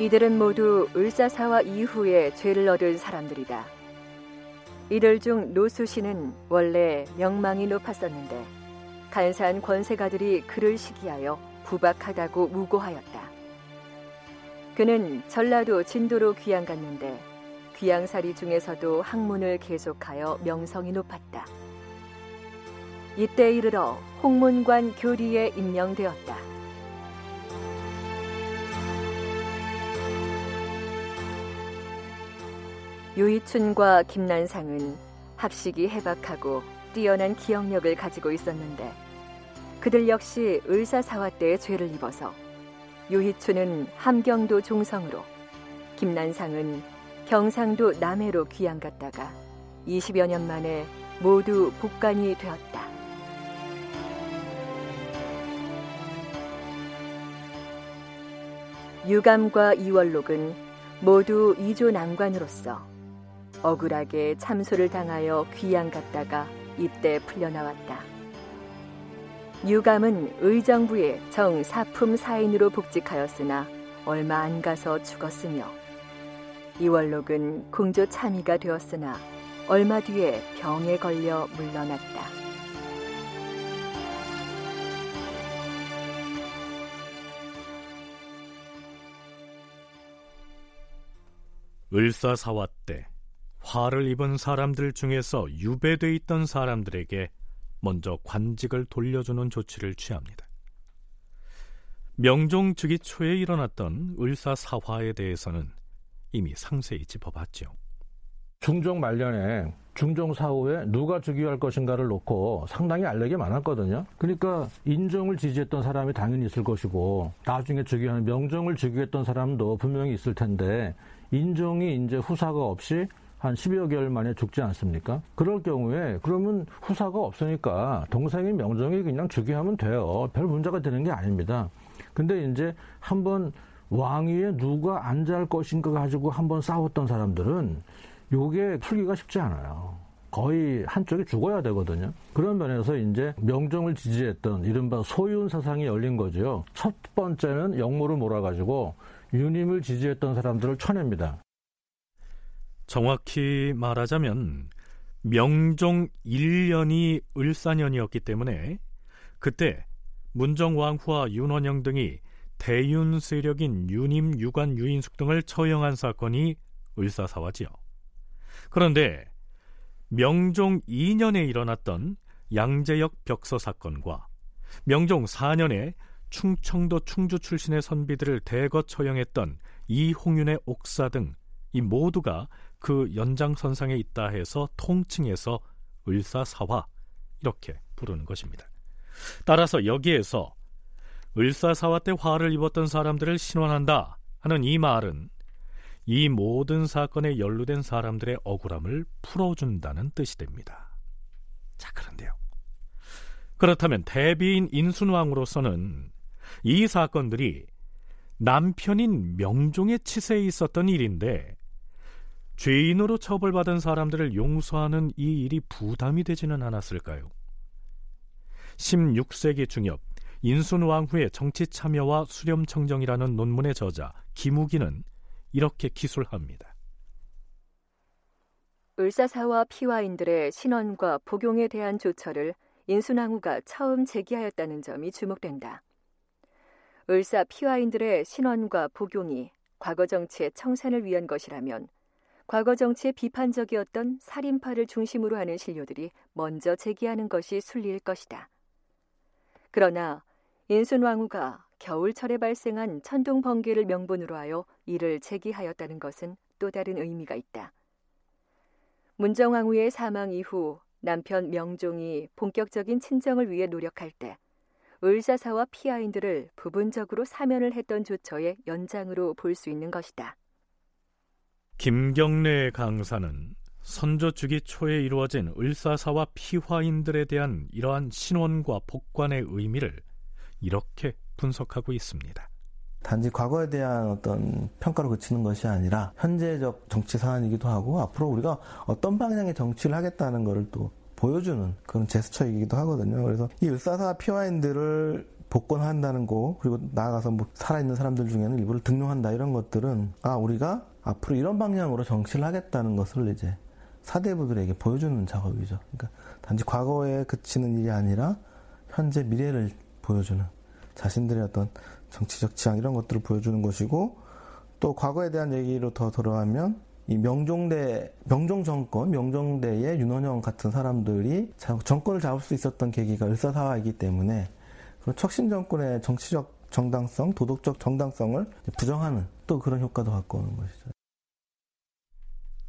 이들은 0.00 0.38
모두 0.38 0.88
을사사화 0.94 1.62
이후에 1.62 2.32
죄를 2.36 2.68
얻은 2.68 2.98
사람들이다. 2.98 3.64
이들 4.90 5.18
중 5.18 5.52
노수 5.52 5.86
씨는 5.86 6.32
원래 6.48 7.04
명망이 7.16 7.66
높았었는데 7.66 8.44
간사한 9.10 9.60
권세가들이 9.60 10.42
그를 10.42 10.78
시기하여 10.78 11.36
부박하다고 11.64 12.46
무고하였다. 12.46 13.20
그는 14.76 15.20
전라도 15.26 15.82
진도로 15.82 16.32
귀양 16.34 16.64
갔는데 16.64 17.18
귀양살이 17.76 18.36
중에서도 18.36 19.02
학문을 19.02 19.58
계속하여 19.58 20.38
명성이 20.44 20.92
높았다. 20.92 21.44
이때 23.16 23.52
이르러 23.52 23.98
홍문관 24.22 24.94
교리에 24.94 25.48
임명되었다. 25.56 26.57
유이춘과 33.18 34.04
김난상은 34.04 34.94
학식이 35.34 35.88
해박하고 35.88 36.62
뛰어난 36.94 37.34
기억력을 37.34 37.92
가지고 37.96 38.30
있었는데 38.30 38.92
그들 39.80 40.08
역시 40.08 40.60
을사사화 40.68 41.30
때의 41.30 41.58
죄를 41.58 41.92
입어서 41.92 42.32
유희춘은 43.10 43.88
함경도 43.96 44.60
종성으로 44.60 45.24
김난상은 45.96 46.80
경상도 47.26 47.94
남해로 47.98 48.44
귀양 48.44 48.78
갔다가 48.78 49.32
20여 49.88 50.28
년 50.28 50.46
만에 50.46 50.86
모두 51.18 51.72
복간이 51.80 52.36
되었다. 52.38 52.86
유감과 59.08 59.74
이월록은 59.74 60.54
모두 61.00 61.56
이조 61.58 61.90
난관으로서 61.90 62.97
억울하게 63.62 64.36
참소를 64.38 64.88
당하여 64.88 65.46
귀양 65.54 65.90
갔다가 65.90 66.46
입대 66.78 67.18
풀려나왔다. 67.20 68.00
유감은 69.66 70.36
의정부의 70.40 71.20
정사품 71.30 72.16
사인으로 72.16 72.70
복직하였으나 72.70 73.66
얼마 74.06 74.38
안 74.38 74.62
가서 74.62 75.02
죽었으며 75.02 75.66
이월록은 76.78 77.72
공조 77.72 78.06
참의가 78.06 78.56
되었으나 78.56 79.16
얼마 79.66 80.00
뒤에 80.00 80.40
병에 80.60 80.96
걸려 80.96 81.46
물러났다. 81.56 82.38
을사사화 91.92 92.68
때 92.86 93.06
화를 93.68 94.06
입은 94.08 94.38
사람들 94.38 94.94
중에서 94.94 95.46
유배돼 95.50 96.14
있던 96.14 96.46
사람들에게 96.46 97.28
먼저 97.80 98.18
관직을 98.24 98.86
돌려주는 98.86 99.50
조치를 99.50 99.94
취합니다. 99.94 100.46
명종 102.16 102.76
즉위 102.76 102.98
초에 102.98 103.36
일어났던 103.36 104.16
을사사화에 104.18 105.12
대해서는 105.12 105.68
이미 106.32 106.54
상세히 106.56 107.04
짚어봤죠. 107.04 107.66
중종 108.60 109.00
말년에 109.00 109.74
중종 109.94 110.32
사후에 110.32 110.86
누가 110.86 111.20
즉위할 111.20 111.60
것인가를 111.60 112.06
놓고 112.06 112.64
상당히 112.68 113.04
알력이 113.04 113.36
많았거든요. 113.36 114.06
그러니까 114.16 114.66
인종을 114.86 115.36
지지했던 115.36 115.82
사람이 115.82 116.14
당연히 116.14 116.46
있을 116.46 116.64
것이고 116.64 117.34
나중에 117.44 117.84
즉위하는 117.84 118.24
명종을 118.24 118.76
즉위했던 118.76 119.24
사람도 119.24 119.76
분명히 119.76 120.14
있을 120.14 120.34
텐데 120.34 120.94
인종이 121.30 121.96
이제 121.96 122.16
후사가 122.16 122.58
없이 122.58 123.06
한 123.38 123.54
10여 123.54 123.88
개월 123.88 124.10
만에 124.10 124.34
죽지 124.34 124.60
않습니까? 124.62 125.22
그럴 125.34 125.62
경우에 125.62 126.18
그러면 126.22 126.66
후사가 126.82 127.18
없으니까 127.18 128.04
동생인 128.10 128.56
명종이 128.56 129.02
그냥 129.02 129.28
즉위하면 129.28 129.76
돼요. 129.76 130.28
별 130.32 130.46
문제가 130.46 130.80
되는 130.80 131.04
게 131.04 131.10
아닙니다. 131.10 131.68
근데 132.12 132.44
이제 132.44 132.74
한번 132.98 133.52
왕위에 133.90 134.56
누가 134.56 135.08
앉아할 135.08 135.46
것인가 135.46 135.90
가지고 135.90 136.30
한번 136.30 136.60
싸웠던 136.60 137.06
사람들은 137.06 137.80
요게 138.32 138.78
풀기가 138.80 139.14
쉽지 139.14 139.38
않아요. 139.40 139.96
거의 140.30 140.84
한쪽이 140.86 141.24
죽어야 141.24 141.62
되거든요. 141.62 142.12
그런 142.34 142.58
면에서 142.58 142.96
이제 142.96 143.32
명종을 143.40 143.94
지지했던 143.94 144.64
이른바 144.64 145.02
소윤 145.02 145.48
사상이 145.48 145.86
열린 145.86 146.16
거죠. 146.16 146.64
첫 146.74 146.92
번째는 147.14 147.78
영모를 147.78 148.16
몰아가지고 148.16 148.94
유님을 149.32 149.80
지지했던 149.80 150.34
사람들을 150.34 150.76
쳐냅니다. 150.76 151.38
정확히 152.88 153.74
말하자면 153.76 154.70
명종 155.20 156.08
1년이 156.24 157.20
을사년이었기 157.36 158.20
때문에 158.20 158.78
그때 159.38 159.84
문정왕후와 160.32 161.30
윤원영 161.30 161.82
등이 161.82 162.18
대윤 162.56 163.20
세력인 163.20 163.90
유님, 163.90 164.40
유관, 164.40 164.78
유인숙 164.78 165.18
등을 165.18 165.42
처형한 165.42 165.96
사건이 165.96 166.56
을사사화지요. 166.98 167.68
그런데 168.70 169.26
명종 170.08 170.80
2년에 170.88 171.46
일어났던 171.46 172.16
양재역 172.54 173.24
벽서 173.26 173.58
사건과 173.58 174.26
명종 174.84 175.26
4년에 175.26 175.92
충청도 176.30 177.00
충주 177.00 177.38
출신의 177.38 177.82
선비들을 177.82 178.40
대거 178.40 178.82
처형했던 178.82 179.58
이홍윤의 179.88 180.60
옥사 180.64 181.10
등 181.10 181.34
이 181.72 181.80
모두가 181.80 182.48
그 182.78 183.10
연장선상에 183.14 183.96
있다 183.96 184.28
해서 184.28 184.68
통칭해서 184.76 185.60
을사사화 186.08 186.86
이렇게 187.40 187.80
부르는 187.96 188.24
것입니다. 188.24 188.68
따라서 189.44 189.84
여기에서 189.84 190.54
을사사화 191.36 192.00
때 192.00 192.12
화를 192.18 192.52
입었던 192.52 192.86
사람들을 192.86 193.38
신원한다 193.38 194.18
하는 194.40 194.64
이 194.64 194.78
말은 194.78 195.28
이 196.06 196.28
모든 196.28 196.86
사건에 196.86 197.38
연루된 197.38 197.82
사람들의 197.82 198.38
억울함을 198.42 199.04
풀어준다는 199.20 200.10
뜻이 200.14 200.38
됩니다. 200.38 200.96
자, 201.76 201.92
그런데요. 201.92 202.32
그렇다면 203.58 204.04
대비인 204.04 204.68
인순왕으로서는 204.72 206.10
이 206.62 206.86
사건들이 206.86 207.66
남편인 208.38 209.36
명종의 209.36 209.98
치세에 210.00 210.40
있었던 210.46 210.88
일인데 210.88 211.57
죄인으로 212.58 213.18
처벌받은 213.18 213.78
사람들을 213.78 214.34
용서하는 214.34 215.12
이 215.16 215.44
일이 215.44 215.60
부담이 215.60 216.24
되지는 216.24 216.60
않았을까요? 216.60 217.30
16세기 218.76 219.68
중엽 219.68 220.00
인순 220.42 220.82
왕후의 220.82 221.30
정치 221.30 221.68
참여와 221.68 222.24
수렴 222.24 222.66
청정이라는 222.66 223.36
논문의 223.36 223.74
저자 223.74 224.12
김우기는 224.34 225.04
이렇게 225.52 225.88
기술합니다. 225.88 226.74
을사사와 228.98 229.64
피와인들의 229.68 230.50
신원과 230.50 231.20
복용에 231.24 231.68
대한 231.68 231.96
조처를 231.96 232.54
인순왕후가 232.88 233.60
처음 233.66 234.04
제기하였다는 234.04 234.82
점이 234.82 235.12
주목된다. 235.12 235.84
을사 237.08 237.44
피와인들의 237.44 238.24
신원과 238.24 238.88
복용이 238.88 239.52
과거 239.78 240.06
정치의 240.06 240.50
청산을 240.54 241.04
위한 241.04 241.28
것이라면 241.28 241.88
과거 242.48 242.74
정치에 242.74 243.12
비판적이었던 243.12 244.20
살인파를 244.22 244.86
중심으로 244.86 245.36
하는 245.36 245.58
신료들이 245.58 246.10
먼저 246.32 246.74
제기하는 246.74 247.28
것이 247.28 247.60
순리일 247.60 248.00
것이다. 248.00 248.48
그러나 249.70 250.24
인순 250.68 251.02
왕후가 251.02 251.66
겨울철에 251.78 252.38
발생한 252.38 253.02
천둥 253.02 253.42
번개를 253.42 253.84
명분으로 253.84 254.34
하여 254.34 254.64
이를 254.86 255.20
제기하였다는 255.20 256.00
것은 256.00 256.38
또 256.58 256.70
다른 256.70 256.96
의미가 256.96 257.34
있다. 257.34 257.74
문정왕후의 259.16 259.90
사망 259.90 260.32
이후 260.32 260.80
남편 261.00 261.50
명종이 261.50 262.28
본격적인 262.34 262.98
친정을 263.00 263.50
위해 263.50 263.66
노력할 263.66 264.10
때 264.10 264.38
을사사와 265.04 265.66
피아인들을 265.70 266.48
부분적으로 266.56 267.26
사면을 267.26 267.74
했던 267.74 268.04
조처의 268.04 268.56
연장으로 268.66 269.34
볼 269.34 269.54
수 269.54 269.68
있는 269.68 269.90
것이다. 269.90 270.34
김경래 271.78 272.70
강사는 272.72 273.54
선조 273.82 274.32
주기 274.32 274.60
초에 274.60 275.00
이루어진 275.00 275.54
을사사와 275.56 276.26
피화인들에 276.34 277.26
대한 277.26 277.68
이러한 277.70 278.10
신원과 278.12 278.80
복관의 278.88 279.44
의미를 279.46 279.94
이렇게 280.60 281.12
분석하고 281.36 281.92
있습니다. 281.92 282.48
단지 283.04 283.30
과거에 283.30 283.70
대한 283.70 284.08
어떤 284.08 284.68
평가로 284.80 285.08
그치는 285.10 285.44
것이 285.44 285.68
아니라 285.68 286.12
현재적 286.16 286.86
정치 286.88 287.16
상황이기도 287.16 287.68
하고 287.68 288.00
앞으로 288.00 288.26
우리가 288.26 288.58
어떤 288.86 289.16
방향의 289.16 289.54
정치를 289.54 289.94
하겠다는 289.94 290.42
것을 290.42 290.66
또 290.72 290.90
보여주는 291.14 291.76
그런 291.86 292.08
제스처이기도 292.08 292.76
하거든요. 292.78 293.22
그래서 293.22 293.48
이 293.60 293.68
을사사 293.68 294.14
피와인들을 294.14 295.28
복권한다는 295.48 296.26
거 296.26 296.58
그리고 296.60 296.80
나아가서 296.90 297.30
뭐 297.30 297.46
살아있는 297.54 297.94
사람들 297.94 298.28
중에는 298.28 298.58
일부를 298.58 298.80
등용한다 298.80 299.30
이런 299.30 299.52
것들은 299.52 300.12
아 300.22 300.34
우리가 300.34 300.84
앞으로 301.08 301.36
이런 301.36 301.58
방향으로 301.58 302.04
정치를 302.04 302.44
하겠다는 302.44 302.96
것을 302.96 303.28
이제 303.28 303.56
사대부들에게 304.02 304.74
보여주는 304.74 305.26
작업이죠. 305.26 305.78
그러니까 305.90 306.10
단지 306.42 306.64
과거에 306.64 307.24
그치는 307.24 307.78
일이 307.78 307.90
아니라 307.90 308.36
현재 308.90 309.22
미래를 309.22 309.70
보여주는 310.02 310.44
자신들의 310.94 311.42
어떤 311.42 311.70
정치적 312.10 312.56
지향 312.56 312.76
이런 312.76 312.92
것들을 312.92 313.22
보여주는 313.22 313.60
것이고 313.62 314.18
또 314.80 314.94
과거에 314.94 315.30
대한 315.30 315.52
얘기로 315.54 315.94
더 315.94 316.10
돌아가면 316.10 316.80
이 317.06 317.16
명종대 317.16 318.12
명종 318.24 318.64
정권 318.64 319.10
명종대의 319.10 319.98
윤원영 319.98 320.42
같은 320.42 320.70
사람들이 320.70 321.54
정권을 321.84 322.20
잡을 322.20 322.40
수 322.40 322.52
있었던 322.52 322.90
계기가 322.90 323.26
을사사화이기 323.26 323.92
때문에 323.94 324.50
그런 325.00 325.16
척신 325.16 325.48
정권의 325.48 326.02
정치적 326.02 326.52
정당성, 326.70 327.32
도덕적 327.32 327.80
정당성을 327.80 328.46
부정하는 328.78 329.26
또 329.46 329.58
그런 329.58 329.80
효과도 329.80 330.10
갖고 330.10 330.38
오는 330.38 330.54
것이죠. 330.54 330.97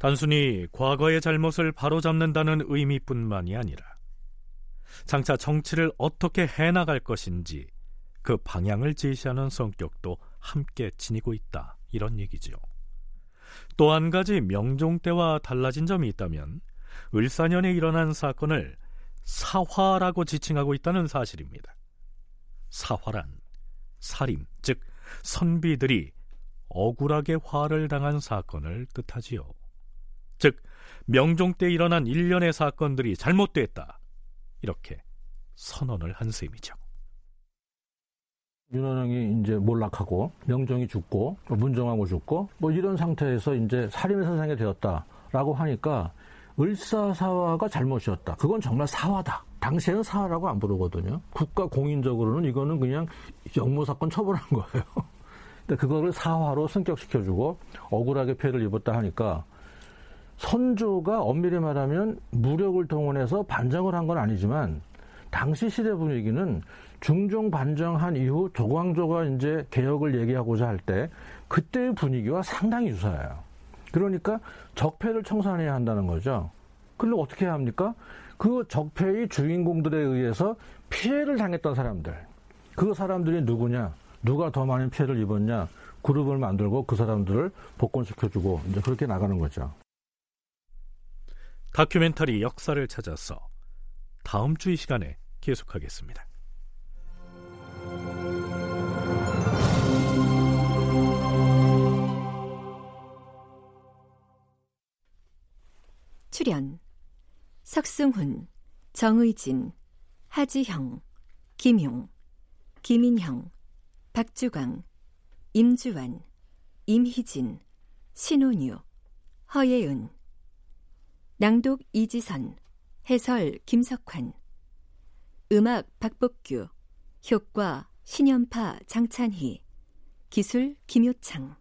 단순히 0.00 0.66
과거의 0.72 1.20
잘못을 1.20 1.72
바로잡는다는 1.72 2.62
의미뿐만이 2.64 3.54
아니라 3.54 3.84
장차 5.04 5.36
정치를 5.36 5.92
어떻게 5.98 6.46
해나갈 6.46 7.00
것인지 7.00 7.66
그 8.22 8.38
방향을 8.38 8.94
제시하는 8.94 9.50
성격도 9.50 10.16
함께 10.38 10.90
지니고 10.96 11.34
있다. 11.34 11.76
이런 11.90 12.18
얘기지요. 12.18 12.56
또 13.76 13.92
한 13.92 14.08
가지 14.08 14.40
명종 14.40 15.00
때와 15.00 15.38
달라진 15.40 15.84
점이 15.84 16.08
있다면 16.08 16.62
을사년에 17.14 17.70
일어난 17.70 18.14
사건을 18.14 18.78
사화라고 19.24 20.24
지칭하고 20.24 20.72
있다는 20.72 21.08
사실입니다. 21.08 21.76
사화란 22.70 23.38
살인, 23.98 24.46
즉 24.62 24.80
선비들이 25.24 26.10
억울하게 26.70 27.36
화를 27.44 27.88
당한 27.88 28.18
사건을 28.18 28.86
뜻하지요. 28.94 29.59
즉 30.40 30.56
명종 31.06 31.54
때 31.54 31.70
일어난 31.70 32.06
일련의 32.06 32.52
사건들이 32.52 33.16
잘못됐다. 33.16 34.00
이렇게 34.62 35.02
선언을 35.54 36.12
한 36.12 36.30
셈이죠. 36.32 36.74
윤원영이 38.72 39.40
이제 39.40 39.56
몰락하고 39.56 40.32
명종이 40.46 40.86
죽고 40.86 41.36
문정하고 41.48 42.06
죽고 42.06 42.48
뭐 42.58 42.70
이런 42.70 42.96
상태에서 42.96 43.54
이제 43.54 43.88
살인의 43.90 44.24
선상에 44.24 44.56
되었다라고 44.56 45.54
하니까 45.54 46.12
을사사화가 46.58 47.68
잘못이었다. 47.68 48.36
그건 48.36 48.60
정말 48.60 48.86
사화다. 48.86 49.44
당시에는 49.60 50.02
사화라고 50.02 50.48
안 50.48 50.58
부르거든요. 50.58 51.20
국가 51.30 51.66
공인적으로는 51.66 52.48
이거는 52.48 52.78
그냥 52.78 53.06
역모사건 53.56 54.08
처벌한 54.10 54.42
거예요. 54.50 54.84
근데 55.66 55.76
그거를 55.76 56.12
사화로 56.12 56.68
승격시켜주고 56.68 57.58
억울하게 57.90 58.34
피해를 58.34 58.62
입었다 58.62 58.96
하니까 58.96 59.44
선조가 60.40 61.20
엄밀히 61.20 61.58
말하면 61.58 62.18
무력을 62.30 62.86
동원해서 62.88 63.42
반정을 63.42 63.94
한 63.94 64.06
건 64.06 64.16
아니지만 64.16 64.80
당시 65.30 65.68
시대 65.68 65.92
분위기는 65.92 66.62
중종 67.00 67.50
반정한 67.50 68.16
이후 68.16 68.50
조광조가 68.54 69.24
이제 69.26 69.64
개혁을 69.70 70.18
얘기하고자 70.20 70.66
할 70.66 70.78
때 70.78 71.08
그때의 71.48 71.94
분위기와 71.94 72.42
상당히 72.42 72.88
유사해요. 72.88 73.38
그러니까 73.92 74.40
적폐를 74.74 75.22
청산해야 75.22 75.74
한다는 75.74 76.06
거죠. 76.06 76.50
그럼 76.96 77.20
어떻게 77.20 77.44
해야 77.44 77.52
합니까? 77.54 77.94
그 78.38 78.64
적폐의 78.68 79.28
주인공들에 79.28 79.96
의해서 79.98 80.56
피해를 80.88 81.36
당했던 81.36 81.74
사람들. 81.74 82.14
그 82.74 82.94
사람들이 82.94 83.42
누구냐? 83.42 83.92
누가 84.22 84.50
더 84.50 84.64
많은 84.64 84.88
피해를 84.90 85.18
입었냐? 85.20 85.68
그룹을 86.02 86.38
만들고 86.38 86.84
그 86.86 86.96
사람들을 86.96 87.50
복권시켜주고 87.78 88.62
이제 88.70 88.80
그렇게 88.80 89.06
나가는 89.06 89.38
거죠. 89.38 89.70
다큐멘터리 91.72 92.42
역사를 92.42 92.86
찾아서 92.88 93.38
다음 94.24 94.56
주 94.56 94.70
이 94.70 94.76
시간에 94.76 95.16
계속하겠습니다. 95.40 96.26
출연 106.30 106.78
석승훈, 107.62 108.48
정의진, 108.92 109.72
하지형, 110.28 111.00
김용, 111.56 112.08
김인형, 112.82 113.50
박주광, 114.12 114.82
임주환, 115.52 116.22
임희진, 116.86 117.60
신혼유, 118.14 118.78
허예은 119.54 120.19
낭독 121.40 121.80
이지선 121.94 122.54
해설 123.08 123.58
김석환. 123.64 124.34
음악 125.52 125.86
박복규 125.98 126.68
효과 127.30 127.88
신연파 128.04 128.80
장찬희 128.86 129.62
기술 130.28 130.76
김효창. 130.86 131.56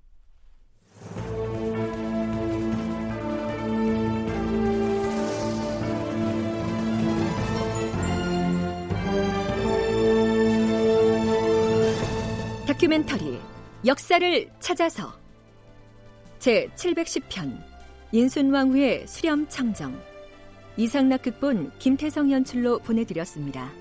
다큐멘터리 12.67 13.39
역사를 13.85 14.53
찾아서 14.59 15.17
제 16.37 16.67
710편 16.75 17.68
인순왕 18.11 18.71
후의 18.71 19.05
수렴 19.07 19.47
청정 19.47 19.95
이상락 20.77 21.21
극본 21.21 21.71
김태성 21.77 22.31
연출로 22.31 22.79
보내드렸습니다. 22.79 23.71